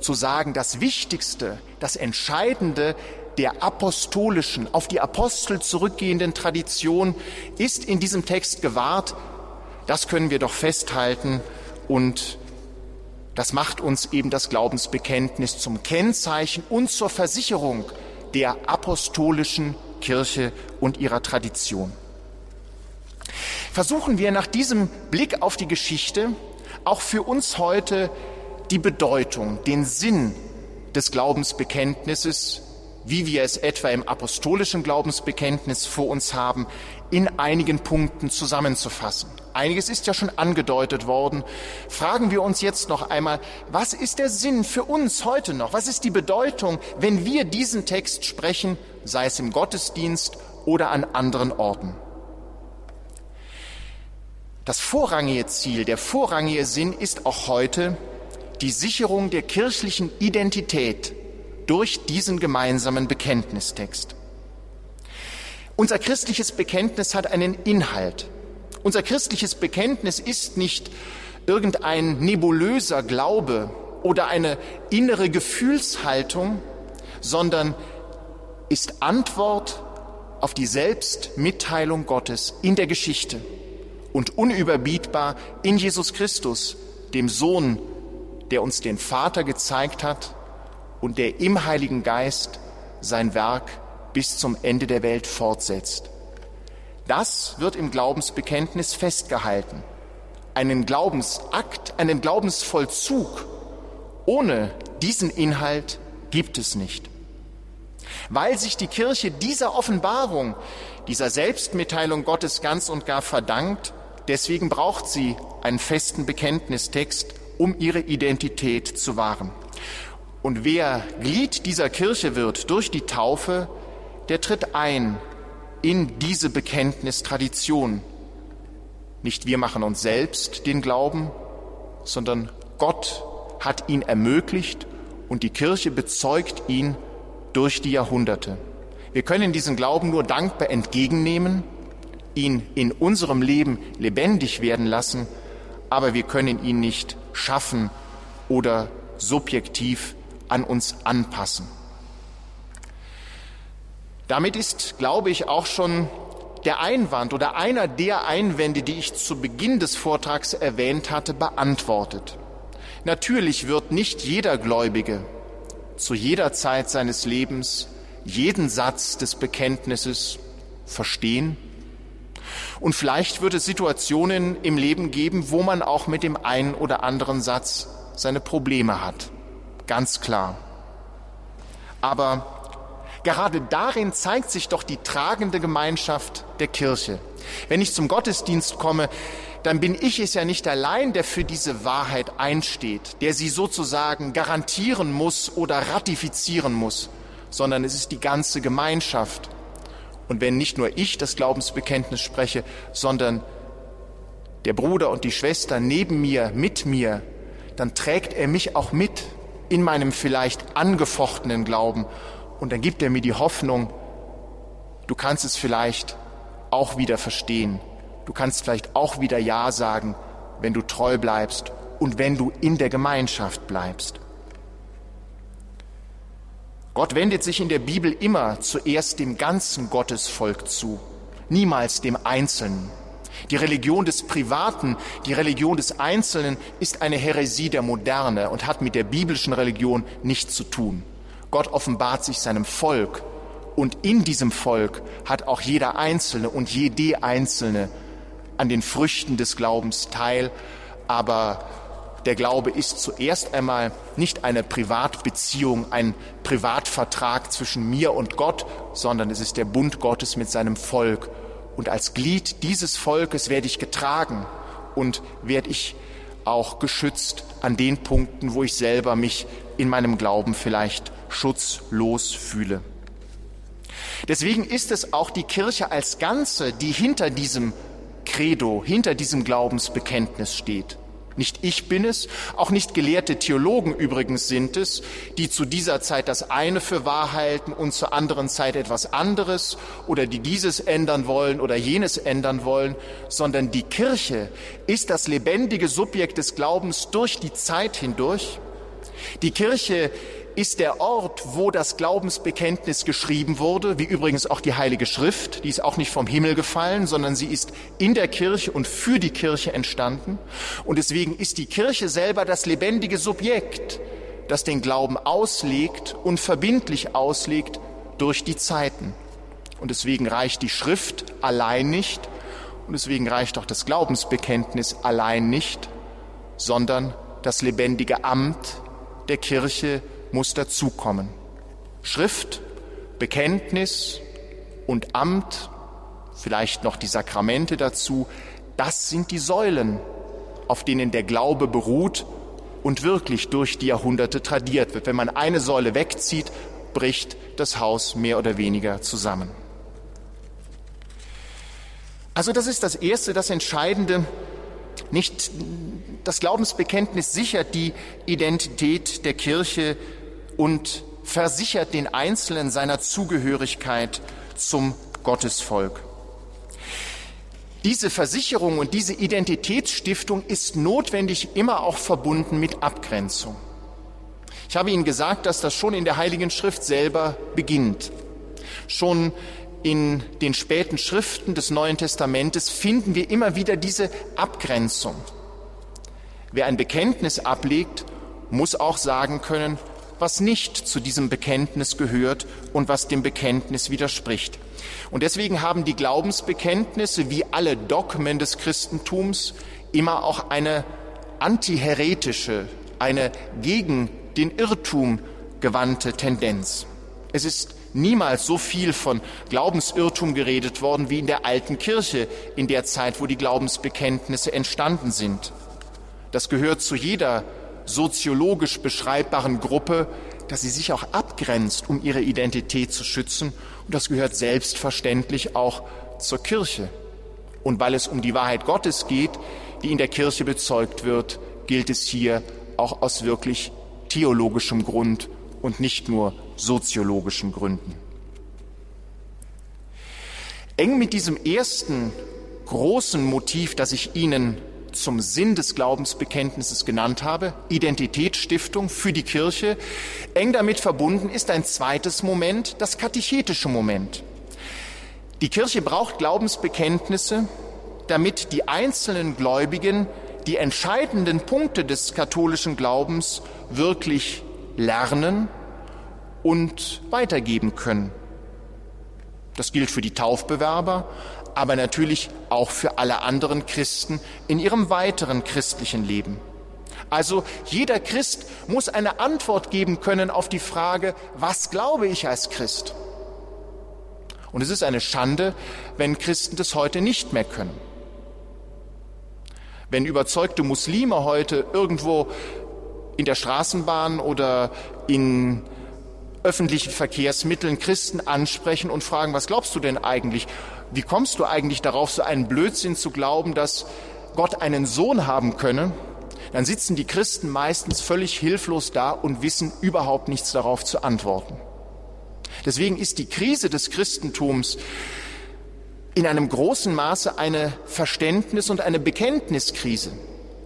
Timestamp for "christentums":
398.58-399.54, 513.90-514.78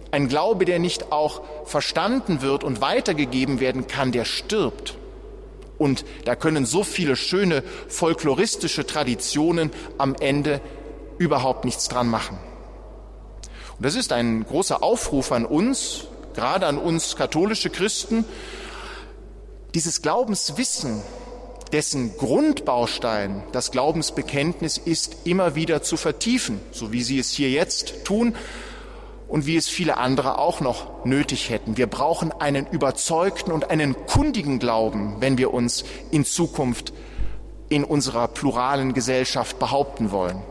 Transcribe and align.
Ein 0.09 0.27
Glaube, 0.27 0.65
der 0.65 0.79
nicht 0.79 1.11
auch 1.11 1.41
verstanden 1.65 2.41
wird 2.41 2.63
und 2.63 2.81
weitergegeben 2.81 3.59
werden 3.59 3.85
kann, 3.85 4.11
der 4.11 4.25
stirbt. 4.25 4.97
Und 5.77 6.05
da 6.25 6.35
können 6.35 6.65
so 6.65 6.83
viele 6.83 7.15
schöne 7.15 7.63
folkloristische 7.87 8.85
Traditionen 8.85 9.71
am 9.97 10.15
Ende 10.19 10.61
überhaupt 11.17 11.65
nichts 11.65 11.87
dran 11.87 12.07
machen. 12.07 12.37
Und 13.77 13.85
das 13.85 13.95
ist 13.95 14.13
ein 14.13 14.45
großer 14.45 14.83
Aufruf 14.83 15.31
an 15.31 15.45
uns, 15.45 16.05
gerade 16.33 16.65
an 16.67 16.77
uns 16.77 17.15
katholische 17.15 17.69
Christen, 17.69 18.25
dieses 19.73 20.01
Glaubenswissen, 20.01 21.01
dessen 21.73 22.15
Grundbaustein 22.17 23.43
das 23.51 23.71
Glaubensbekenntnis 23.71 24.77
ist, 24.77 25.17
immer 25.25 25.55
wieder 25.55 25.81
zu 25.81 25.97
vertiefen, 25.97 26.61
so 26.71 26.93
wie 26.93 27.03
Sie 27.03 27.19
es 27.19 27.31
hier 27.31 27.49
jetzt 27.49 28.05
tun, 28.05 28.35
und 29.27 29.45
wie 29.45 29.55
es 29.55 29.67
viele 29.67 29.97
andere 29.97 30.37
auch 30.37 30.61
noch 30.61 31.05
nötig 31.05 31.49
hätten. 31.49 31.77
Wir 31.77 31.87
brauchen 31.87 32.31
einen 32.31 32.67
überzeugten 32.67 33.51
und 33.51 33.69
einen 33.69 33.95
kundigen 34.05 34.59
Glauben, 34.59 35.17
wenn 35.19 35.37
wir 35.37 35.53
uns 35.53 35.83
in 36.11 36.25
Zukunft 36.25 36.93
in 37.69 37.83
unserer 37.83 38.27
pluralen 38.27 38.93
Gesellschaft 38.93 39.59
behaupten 39.59 40.11
wollen. 40.11 40.41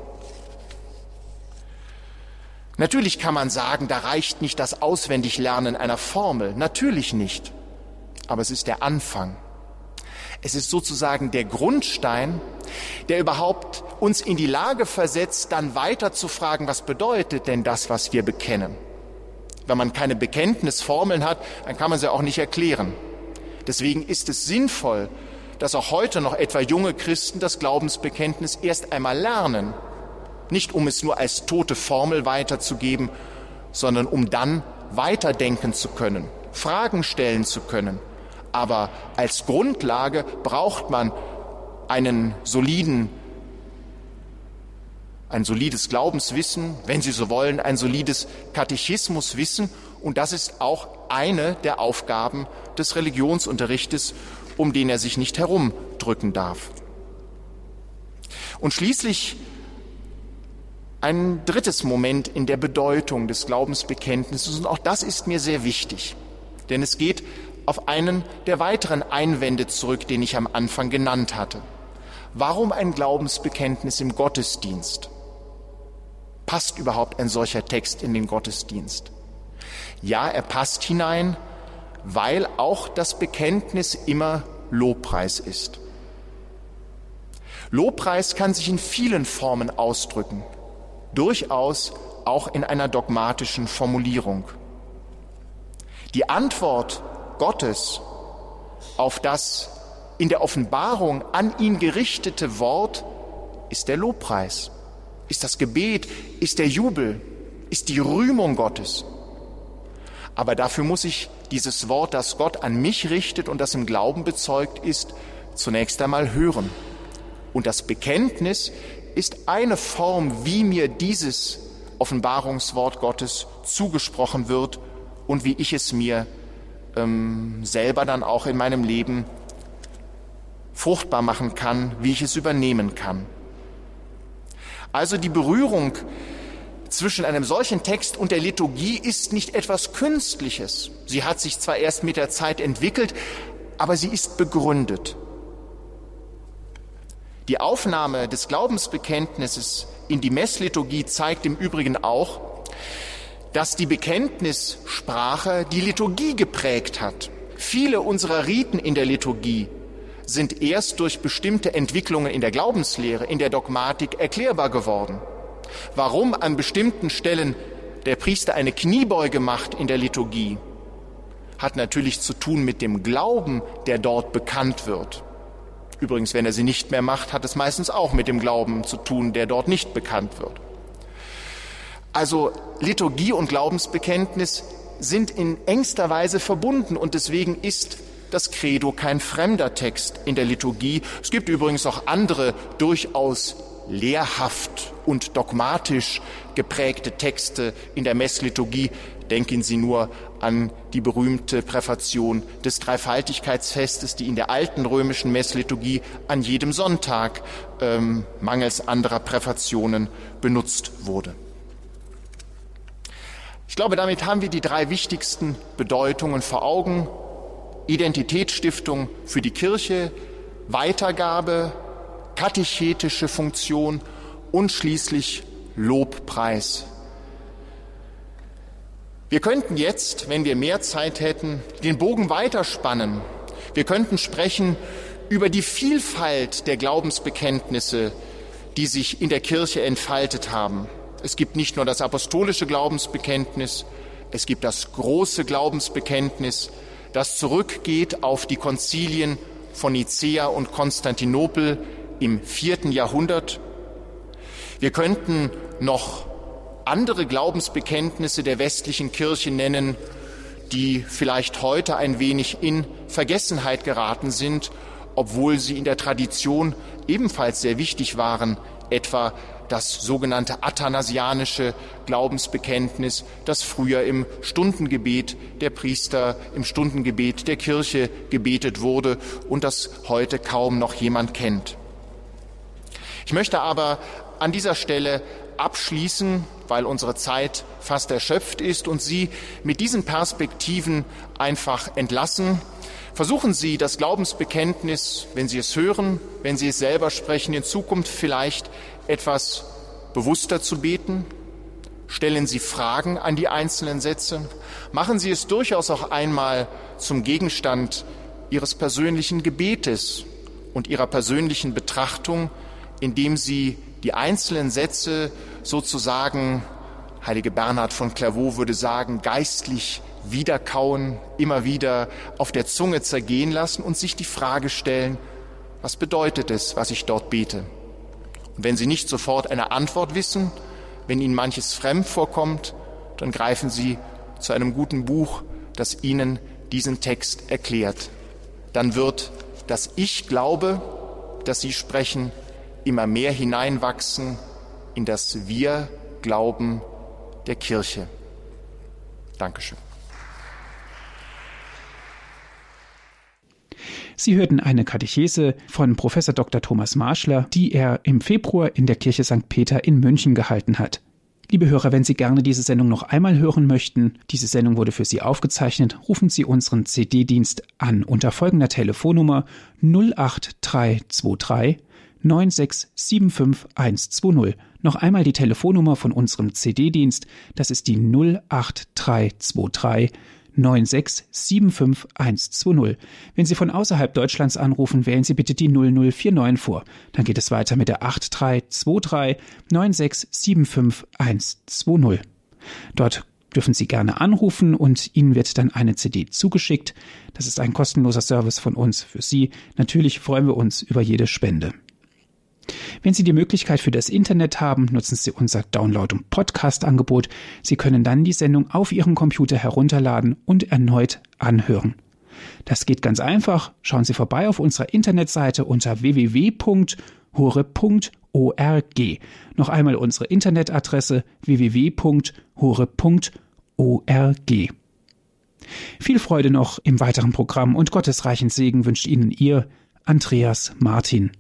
Natürlich 2.77 3.21
kann 3.21 3.35
man 3.35 3.51
sagen, 3.51 3.87
da 3.87 3.99
reicht 3.99 4.43
nicht 4.43 4.59
das 4.59 4.83
Auswendiglernen 4.83 5.77
einer 5.77 5.97
Formel, 5.97 6.55
natürlich 6.55 7.13
nicht, 7.13 7.53
aber 8.27 8.43
es 8.43 8.51
ist 8.51 8.67
der 8.67 8.83
Anfang. 8.83 9.37
Es 10.45 10.55
ist 10.55 10.69
sozusagen 10.69 11.31
der 11.31 11.45
Grundstein, 11.45 12.39
der 13.09 13.19
überhaupt 13.19 13.83
uns 13.99 14.21
in 14.21 14.37
die 14.37 14.47
Lage 14.47 14.85
versetzt, 14.85 15.53
dann 15.53 15.75
weiter 15.75 16.13
zu 16.13 16.29
fragen, 16.29 16.67
was 16.67 16.83
bedeutet 16.83 17.47
denn 17.47 17.65
das, 17.65 17.89
was 17.89 18.13
wir 18.13 18.23
bekennen? 18.23 18.77
Wenn 19.67 19.79
man 19.79 19.95
keine 19.95 20.15
Bekenntnisformeln 20.15 21.25
hat, 21.25 21.39
dann 21.65 21.79
kann 21.79 21.89
man 21.89 21.99
sie 21.99 22.13
auch 22.13 22.21
nicht 22.21 22.37
erklären. 22.37 22.93
Deswegen 23.67 24.07
ist 24.07 24.29
es 24.29 24.45
sinnvoll, 24.45 25.09
dass 25.59 25.75
auch 25.75 25.91
heute 25.91 26.21
noch 26.21 26.35
etwa 26.35 26.61
junge 26.61 26.93
Christen 26.93 27.41
das 27.41 27.59
Glaubensbekenntnis 27.59 28.57
erst 28.57 28.93
einmal 28.93 29.19
lernen. 29.19 29.73
Nicht 30.51 30.75
um 30.75 30.87
es 30.89 31.03
nur 31.03 31.17
als 31.17 31.47
tote 31.47 31.75
Formel 31.75 32.27
weiterzugeben, 32.27 33.09
sondern 33.73 34.05
um 34.05 34.29
dann 34.29 34.63
weiterdenken 34.91 35.73
zu 35.73 35.89
können, 35.89 36.29
Fragen 36.53 37.03
stellen 37.03 37.45
zu 37.45 37.63
können, 37.63 37.99
aber 38.55 38.91
als 39.17 39.47
Grundlage 39.47 40.25
braucht 40.43 40.89
man 40.89 41.13
einen 41.89 42.35
soliden, 42.45 43.11
ein 45.29 45.45
solides 45.45 45.89
Glaubenswissen, 45.89 46.77
wenn 46.87 47.03
Sie 47.03 47.11
so 47.11 47.29
wollen, 47.29 47.59
ein 47.59 47.77
solides 47.77 48.29
Katechismuswissen. 48.53 49.71
Und 50.01 50.19
das 50.19 50.33
ist 50.33 50.61
auch 50.61 50.87
eine 51.09 51.57
der 51.65 51.81
Aufgaben 51.81 52.47
des 52.79 52.95
Religionsunterrichtes, 52.95 54.15
um 54.57 54.73
den 54.73 54.89
er 54.89 54.99
sich 54.99 55.17
nicht 55.17 55.39
herumdrücken 55.39 56.33
darf. 56.33 56.71
Und 58.61 58.73
schließlich 58.73 59.37
ein 61.01 61.43
drittes 61.45 61.83
Moment 61.83 62.29
in 62.29 62.47
der 62.47 62.57
Bedeutung 62.57 63.27
des 63.27 63.47
Glaubensbekenntnisses, 63.47 64.59
und 64.59 64.67
auch 64.67 64.79
das 64.79 65.03
ist 65.03 65.27
mir 65.27 65.41
sehr 65.41 65.65
wichtig, 65.65 66.15
denn 66.71 66.83
es 66.83 66.97
geht 66.97 67.23
auf 67.67 67.89
einen 67.89 68.25
der 68.47 68.59
weiteren 68.59 69.03
Einwände 69.03 69.67
zurück, 69.67 70.07
den 70.07 70.23
ich 70.23 70.37
am 70.37 70.49
Anfang 70.53 70.91
genannt 70.91 71.37
hatte. 71.37 71.61
Warum 72.35 72.73
ein 72.73 72.93
Glaubensbekenntnis 72.93 74.01
im 74.01 74.15
Gottesdienst? 74.15 75.11
Passt 76.47 76.79
überhaupt 76.79 77.21
ein 77.21 77.29
solcher 77.29 77.65
Text 77.65 78.03
in 78.03 78.13
den 78.13 78.27
Gottesdienst? 78.27 79.11
Ja, 80.03 80.29
er 80.29 80.43
passt 80.43 80.83
hinein, 80.83 81.37
weil 82.05 82.47
auch 82.57 82.89
das 82.89 83.19
Bekenntnis 83.19 83.95
immer 83.95 84.43
Lobpreis 84.71 85.41
ist. 85.41 85.81
Lobpreis 87.71 88.35
kann 88.35 88.53
sich 88.53 88.69
in 88.69 88.79
vielen 88.79 89.25
Formen 89.25 89.71
ausdrücken, 89.71 90.45
durchaus 91.15 91.93
auch 92.25 92.49
in 92.49 92.65
einer 92.65 92.89
dogmatischen 92.89 93.67
Formulierung. 93.67 94.45
Die 96.15 96.29
Antwort 96.29 97.03
Gottes 97.39 98.01
auf 98.97 99.21
das 99.21 99.71
in 100.19 100.29
der 100.29 100.43
Offenbarung 100.43 101.25
an 101.33 101.55
ihn 101.59 101.79
gerichtete 101.79 102.59
Wort 102.59 103.05
ist 103.71 103.89
der 103.89 103.97
Lobpreis, 103.97 104.71
ist 105.29 105.43
das 105.43 105.59
Gebet, 105.59 106.07
ist 106.41 106.59
der 106.59 106.69
Jubel, 106.69 107.21
ist 107.71 107.89
die 107.89 107.99
Rühmung 107.99 108.57
Gottes. 108.57 109.05
Aber 110.35 110.55
dafür 110.55 110.85
muss 110.85 111.05
ich 111.05 111.31
dieses 111.51 111.89
Wort, 111.89 112.15
das 112.15 112.37
Gott 112.37 112.63
an 112.63 112.81
mich 112.81 113.11
richtet 113.11 113.49
und 113.49 113.61
das 113.61 113.75
im 113.75 113.87
Glauben 113.87 114.25
bezeugt 114.25 114.85
ist, 114.85 115.15
zunächst 115.55 116.01
einmal 116.03 116.33
hören. 116.33 116.71
Und 117.53 117.67
das 117.67 117.83
Bekenntnis 117.83 118.73
ist 119.15 119.49
eine 119.49 119.77
Form, 119.77 120.45
wie 120.45 120.65
mir 120.65 120.89
dieses 120.89 121.61
Offenbarungswort 121.99 123.01
Gottes 123.01 123.47
zugesprochen 123.63 124.49
wird 124.49 124.81
und 125.27 125.45
wie 125.45 125.55
ich 125.55 125.73
es 125.73 125.93
mir 125.93 126.27
ähm, 126.97 127.65
selber 127.65 128.05
dann 128.05 128.23
auch 128.23 128.47
in 128.47 128.57
meinem 128.57 128.85
Leben 128.85 129.25
fruchtbar 130.73 131.23
machen 131.23 131.55
kann, 131.55 131.97
wie 132.01 132.13
ich 132.13 132.23
es 132.23 132.37
übernehmen 132.37 132.95
kann. 132.95 133.27
Also 134.93 135.17
die 135.17 135.29
Berührung 135.29 135.93
zwischen 136.89 137.25
einem 137.25 137.45
solchen 137.45 137.83
Text 137.83 138.17
und 138.17 138.31
der 138.31 138.39
Liturgie 138.39 138.99
ist 138.99 139.33
nicht 139.33 139.55
etwas 139.55 139.93
Künstliches. 139.93 140.91
Sie 141.07 141.25
hat 141.25 141.41
sich 141.41 141.59
zwar 141.59 141.77
erst 141.77 142.05
mit 142.05 142.17
der 142.17 142.31
Zeit 142.31 142.61
entwickelt, 142.61 143.15
aber 143.79 143.97
sie 143.97 144.09
ist 144.09 144.37
begründet. 144.37 145.17
Die 147.49 147.61
Aufnahme 147.61 148.29
des 148.29 148.49
Glaubensbekenntnisses 148.49 149.87
in 150.09 150.21
die 150.21 150.31
Messliturgie 150.31 151.05
zeigt 151.05 151.45
im 151.45 151.57
Übrigen 151.57 151.97
auch, 151.97 152.41
dass 153.55 153.77
die 153.77 153.87
Bekenntnissprache 153.87 155.65
die 155.71 155.81
Liturgie 155.81 156.35
geprägt 156.35 157.01
hat. 157.01 157.31
Viele 157.57 158.01
unserer 158.01 158.49
Riten 158.49 158.81
in 158.81 158.97
der 158.97 159.07
Liturgie 159.07 159.69
sind 160.27 160.61
erst 160.61 160.99
durch 160.99 161.21
bestimmte 161.21 161.73
Entwicklungen 161.73 162.33
in 162.33 162.41
der 162.41 162.51
Glaubenslehre, 162.51 163.25
in 163.27 163.39
der 163.39 163.51
Dogmatik 163.51 164.19
erklärbar 164.19 164.71
geworden. 164.71 165.21
Warum 165.95 166.35
an 166.35 166.57
bestimmten 166.57 167.11
Stellen 167.11 167.55
der 168.07 168.17
Priester 168.17 168.55
eine 168.55 168.73
Kniebeuge 168.73 169.39
macht 169.39 169.75
in 169.75 169.87
der 169.87 169.99
Liturgie, 169.99 170.59
hat 171.59 171.77
natürlich 171.77 172.21
zu 172.21 172.33
tun 172.33 172.65
mit 172.65 172.83
dem 172.83 173.05
Glauben, 173.05 173.63
der 173.87 173.99
dort 173.99 174.33
bekannt 174.33 174.89
wird. 174.89 175.23
Übrigens, 176.01 176.35
wenn 176.35 176.45
er 176.45 176.53
sie 176.53 176.65
nicht 176.65 176.91
mehr 176.91 177.03
macht, 177.03 177.33
hat 177.33 177.45
es 177.45 177.55
meistens 177.55 177.89
auch 177.89 178.13
mit 178.13 178.27
dem 178.27 178.41
Glauben 178.41 178.83
zu 178.83 178.97
tun, 178.97 179.33
der 179.33 179.47
dort 179.47 179.69
nicht 179.69 179.95
bekannt 179.95 180.41
wird. 180.41 180.61
Also 182.15 182.53
Liturgie 182.79 183.33
und 183.33 183.49
Glaubensbekenntnis 183.49 184.63
sind 185.01 185.33
in 185.33 185.59
engster 185.67 186.09
Weise 186.11 186.39
verbunden 186.39 186.97
und 186.97 187.15
deswegen 187.15 187.61
ist 187.61 187.99
das 188.31 188.53
Credo 188.53 188.93
kein 188.93 189.19
fremder 189.19 189.75
Text 189.75 190.21
in 190.25 190.37
der 190.37 190.45
Liturgie. 190.45 191.03
Es 191.23 191.31
gibt 191.31 191.49
übrigens 191.49 191.87
auch 191.87 192.07
andere 192.07 192.55
durchaus 192.79 193.57
lehrhaft 193.89 194.93
und 195.07 195.37
dogmatisch 195.37 196.23
geprägte 196.55 197.13
Texte 197.13 197.75
in 197.97 198.05
der 198.05 198.15
Messliturgie. 198.15 198.91
Denken 199.29 199.63
Sie 199.63 199.77
nur 199.77 200.09
an 200.39 200.71
die 200.93 201.01
berühmte 201.01 201.63
Präfation 201.63 202.45
des 202.65 202.79
Dreifaltigkeitsfestes, 202.79 204.15
die 204.15 204.29
in 204.29 204.37
der 204.37 204.51
alten 204.51 204.87
römischen 204.87 205.33
Messliturgie 205.33 206.01
an 206.29 206.43
jedem 206.43 206.73
Sonntag 206.73 207.43
ähm, 207.81 208.25
mangels 208.41 208.87
anderer 208.87 209.19
Präfationen 209.19 210.09
benutzt 210.41 210.93
wurde. 211.01 211.35
Ich 213.75 213.77
glaube, 213.77 213.97
damit 213.97 214.25
haben 214.25 214.41
wir 214.41 214.51
die 214.51 214.61
drei 214.61 214.89
wichtigsten 214.89 215.57
Bedeutungen 215.77 216.43
vor 216.43 216.63
Augen. 216.63 217.09
Identitätsstiftung 217.89 219.09
für 219.25 219.43
die 219.43 219.51
Kirche, 219.51 220.13
Weitergabe, 220.69 221.73
katechetische 222.37 223.27
Funktion 223.27 224.01
und 224.53 224.71
schließlich 224.71 225.43
Lobpreis. 225.75 226.87
Wir 229.29 229.41
könnten 229.41 229.77
jetzt, 229.77 230.29
wenn 230.29 230.45
wir 230.45 230.55
mehr 230.55 230.81
Zeit 230.81 231.19
hätten, 231.19 231.61
den 231.83 231.99
Bogen 231.99 232.31
weiterspannen. 232.31 233.23
Wir 233.75 233.83
könnten 233.83 234.19
sprechen 234.19 234.77
über 235.29 235.49
die 235.49 235.63
Vielfalt 235.63 236.69
der 236.69 236.77
Glaubensbekenntnisse, 236.77 238.13
die 238.77 238.87
sich 238.87 239.21
in 239.21 239.31
der 239.31 239.41
Kirche 239.41 239.83
entfaltet 239.83 240.53
haben. 240.53 240.87
Es 241.25 241.37
gibt 241.37 241.57
nicht 241.57 241.77
nur 241.77 241.87
das 241.87 242.03
apostolische 242.03 242.67
Glaubensbekenntnis, 242.67 243.87
es 244.31 244.45
gibt 244.45 244.63
das 244.63 244.93
große 244.93 245.47
Glaubensbekenntnis, 245.47 246.71
das 247.15 247.39
zurückgeht 247.39 248.23
auf 248.23 248.45
die 248.45 248.57
Konzilien 248.57 249.39
von 249.73 249.95
Nicea 249.95 250.45
und 250.45 250.71
Konstantinopel 250.71 251.79
im 252.21 252.43
vierten 252.43 252.93
Jahrhundert. 252.93 253.59
Wir 254.81 254.91
könnten 254.91 255.51
noch 255.81 256.27
andere 256.85 257.25
Glaubensbekenntnisse 257.25 258.43
der 258.43 258.59
westlichen 258.59 259.11
Kirche 259.11 259.51
nennen, 259.51 259.97
die 260.73 261.03
vielleicht 261.09 261.63
heute 261.63 261.97
ein 261.97 262.19
wenig 262.19 262.59
in 262.61 262.85
Vergessenheit 263.09 263.85
geraten 263.85 264.31
sind, 264.31 264.73
obwohl 265.15 265.59
sie 265.59 265.79
in 265.79 265.85
der 265.85 265.97
Tradition 265.97 266.75
ebenfalls 267.09 267.63
sehr 267.63 267.79
wichtig 267.79 268.19
waren, 268.19 268.59
etwa 268.95 269.33
das 269.69 270.03
sogenannte 270.03 270.63
athanasianische 270.63 271.75
Glaubensbekenntnis, 272.07 273.25
das 273.45 273.63
früher 273.63 274.05
im 274.05 274.27
Stundengebet 274.43 275.37
der 275.61 275.71
Priester, 275.71 276.37
im 276.55 276.65
Stundengebet 276.65 277.49
der 277.49 277.57
Kirche 277.57 278.11
gebetet 278.31 278.81
wurde 278.81 279.19
und 279.49 279.65
das 279.65 279.91
heute 280.09 280.39
kaum 280.39 280.79
noch 280.79 280.95
jemand 280.95 281.35
kennt. 281.35 281.77
Ich 283.27 283.33
möchte 283.33 283.61
aber 283.61 283.99
an 284.39 284.53
dieser 284.53 284.75
Stelle 284.75 285.23
abschließen, 285.57 286.45
weil 286.69 286.85
unsere 286.85 287.15
Zeit 287.15 287.65
fast 287.81 288.11
erschöpft 288.11 288.61
ist 288.61 288.89
und 288.89 289.01
Sie 289.01 289.31
mit 289.63 289.81
diesen 289.81 290.05
Perspektiven 290.05 291.05
einfach 291.39 291.97
entlassen. 291.97 292.61
Versuchen 293.15 293.55
Sie 293.55 293.79
das 293.79 293.97
Glaubensbekenntnis, 293.97 295.27
wenn 295.35 295.49
Sie 295.49 295.59
es 295.59 295.77
hören, 295.77 296.21
wenn 296.43 296.57
Sie 296.57 296.69
es 296.69 296.79
selber 296.79 297.11
sprechen, 297.11 297.55
in 297.55 297.63
Zukunft 297.63 298.09
vielleicht 298.09 298.71
etwas 299.07 299.65
bewusster 300.15 300.61
zu 300.61 300.81
beten. 300.81 301.25
Stellen 302.09 302.47
Sie 302.47 302.59
Fragen 302.59 303.19
an 303.19 303.37
die 303.37 303.49
einzelnen 303.49 304.01
Sätze. 304.01 304.49
Machen 304.93 305.19
Sie 305.19 305.31
es 305.31 305.47
durchaus 305.47 305.91
auch 305.91 306.11
einmal 306.11 306.69
zum 306.99 307.23
Gegenstand 307.23 308.05
Ihres 308.51 308.75
persönlichen 308.75 309.43
Gebetes 309.43 310.25
und 310.75 310.89
Ihrer 310.89 311.07
persönlichen 311.07 311.73
Betrachtung 311.73 312.51
indem 313.01 313.37
sie 313.37 313.77
die 314.03 314.15
einzelnen 314.15 314.71
Sätze 314.71 315.31
sozusagen, 315.63 316.63
heilige 317.27 317.51
Bernhard 317.51 317.93
von 317.93 318.15
Clairvaux 318.15 318.57
würde 318.57 318.75
sagen, 318.75 319.23
geistlich 319.23 320.03
wiederkauen, 320.31 321.19
immer 321.39 321.65
wieder 321.65 322.09
auf 322.39 322.53
der 322.53 322.67
Zunge 322.67 323.03
zergehen 323.03 323.53
lassen 323.53 323.83
und 323.83 323.97
sich 323.97 324.17
die 324.17 324.25
Frage 324.25 324.69
stellen, 324.69 325.19
was 325.83 325.97
bedeutet 325.97 326.51
es, 326.51 326.77
was 326.77 326.91
ich 326.91 327.05
dort 327.05 327.31
bete? 327.31 327.65
Und 328.57 328.65
wenn 328.65 328.77
Sie 328.77 328.87
nicht 328.87 329.09
sofort 329.09 329.51
eine 329.51 329.71
Antwort 329.71 330.15
wissen, 330.15 330.51
wenn 331.07 331.21
Ihnen 331.21 331.35
manches 331.35 331.75
fremd 331.75 332.07
vorkommt, 332.07 332.75
dann 333.19 333.31
greifen 333.31 333.71
Sie 333.71 333.99
zu 334.39 334.53
einem 334.53 334.75
guten 334.75 335.05
Buch, 335.05 335.43
das 335.77 336.03
Ihnen 336.03 336.39
diesen 336.73 337.01
Text 337.01 337.51
erklärt. 337.51 338.11
Dann 338.73 338.95
wird 338.95 339.31
das 339.67 339.91
Ich 339.97 340.27
glaube, 340.27 340.81
das 341.45 341.61
Sie 341.61 341.73
sprechen, 341.73 342.33
immer 342.85 343.07
mehr 343.07 343.33
hineinwachsen 343.33 344.39
in 344.95 345.05
das 345.05 345.47
Wir 345.49 345.89
Glauben 346.23 346.81
der 347.47 347.57
Kirche. 347.57 348.09
Dankeschön. 349.39 349.79
Sie 354.17 354.37
hörten 354.37 354.61
eine 354.61 354.85
Katechese 354.85 355.55
von 355.69 355.97
Professor 355.97 356.35
Dr. 356.35 356.61
Thomas 356.61 356.95
Marschler, 356.97 357.47
die 357.53 357.73
er 357.73 358.01
im 358.05 358.21
Februar 358.21 358.77
in 358.77 358.87
der 358.87 358.97
Kirche 358.97 359.25
St. 359.25 359.49
Peter 359.49 359.85
in 359.85 360.01
München 360.01 360.35
gehalten 360.35 360.79
hat. 360.79 361.01
Liebe 361.51 361.69
Hörer, 361.69 361.93
wenn 361.93 362.05
Sie 362.05 362.15
gerne 362.15 362.43
diese 362.43 362.63
Sendung 362.63 362.89
noch 362.89 363.03
einmal 363.03 363.37
hören 363.39 363.67
möchten, 363.67 364.15
diese 364.31 364.47
Sendung 364.47 364.79
wurde 364.79 364.93
für 364.93 365.05
Sie 365.05 365.21
aufgezeichnet, 365.21 365.99
rufen 366.09 366.31
Sie 366.31 366.45
unseren 366.45 366.87
CD-Dienst 366.87 367.63
an 367.79 368.03
unter 368.03 368.33
folgender 368.33 368.69
Telefonnummer 368.69 369.45
08323 369.83 371.79
9675120. 372.25 374.55
Noch 374.81 374.97
einmal 374.97 375.25
die 375.25 375.35
Telefonnummer 375.35 375.97
von 375.97 376.13
unserem 376.13 376.55
CD-Dienst, 376.55 377.27
das 377.55 377.71
ist 377.71 377.89
die 377.89 377.99
08323 378.49 380.13
9675120. 380.57 382.97
Wenn 383.35 383.47
Sie 383.47 383.55
von 383.55 383.71
außerhalb 383.71 384.13
Deutschlands 384.15 384.57
anrufen, 384.57 385.07
wählen 385.07 385.23
Sie 385.25 385.35
bitte 385.35 385.55
die 385.55 385.69
0049 385.69 386.61
vor. 386.61 386.85
Dann 387.13 387.25
geht 387.25 387.39
es 387.39 387.51
weiter 387.51 387.77
mit 387.77 387.89
der 387.89 388.03
8323 388.03 389.37
9675120. 389.71 392.21
Dort 392.95 393.27
dürfen 393.55 393.75
Sie 393.75 393.87
gerne 393.87 394.21
anrufen 394.21 394.75
und 394.75 395.15
Ihnen 395.15 395.35
wird 395.35 395.57
dann 395.59 395.71
eine 395.71 395.97
CD 395.97 396.27
zugeschickt. 396.27 396.95
Das 397.33 397.47
ist 397.47 397.61
ein 397.61 397.73
kostenloser 397.73 398.21
Service 398.21 398.59
von 398.59 398.75
uns 398.75 399.03
für 399.03 399.23
Sie. 399.23 399.51
Natürlich 399.77 400.21
freuen 400.21 400.47
wir 400.47 400.57
uns 400.57 400.83
über 400.83 401.01
jede 401.01 401.27
Spende. 401.27 401.73
Wenn 403.03 403.15
Sie 403.15 403.25
die 403.25 403.33
Möglichkeit 403.33 403.81
für 403.81 403.91
das 403.91 404.09
Internet 404.09 404.61
haben, 404.61 404.87
nutzen 404.91 405.17
Sie 405.17 405.31
unser 405.31 405.63
Download- 405.63 406.15
und 406.15 406.31
Podcast-Angebot. 406.31 407.29
Sie 407.63 407.77
können 407.77 408.05
dann 408.05 408.25
die 408.25 408.33
Sendung 408.33 408.71
auf 408.71 408.93
Ihrem 408.93 409.15
Computer 409.15 409.57
herunterladen 409.57 410.37
und 410.45 410.71
erneut 410.71 411.21
anhören. 411.39 411.95
Das 412.65 412.87
geht 412.87 413.03
ganz 413.03 413.21
einfach. 413.21 413.73
Schauen 413.83 414.05
Sie 414.05 414.15
vorbei 414.15 414.49
auf 414.49 414.59
unserer 414.59 414.93
Internetseite 414.93 415.65
unter 415.65 416.01
www.hore.org. 416.03 416.99
Noch 419.57 419.69
einmal 419.69 419.95
unsere 419.97 420.25
Internetadresse 420.27 421.25
www.hore.org. 421.43 422.35
Viel 425.99 426.19
Freude 426.19 426.51
noch 426.51 426.79
im 426.81 427.01
weiteren 427.01 427.33
Programm 427.33 427.75
und 427.77 427.91
Gottes 427.91 428.25
reichen 428.25 428.51
Segen 428.51 428.85
wünscht 428.85 429.07
Ihnen 429.07 429.31
Ihr 429.31 429.67
Andreas 430.05 430.75
Martin. 430.79 431.33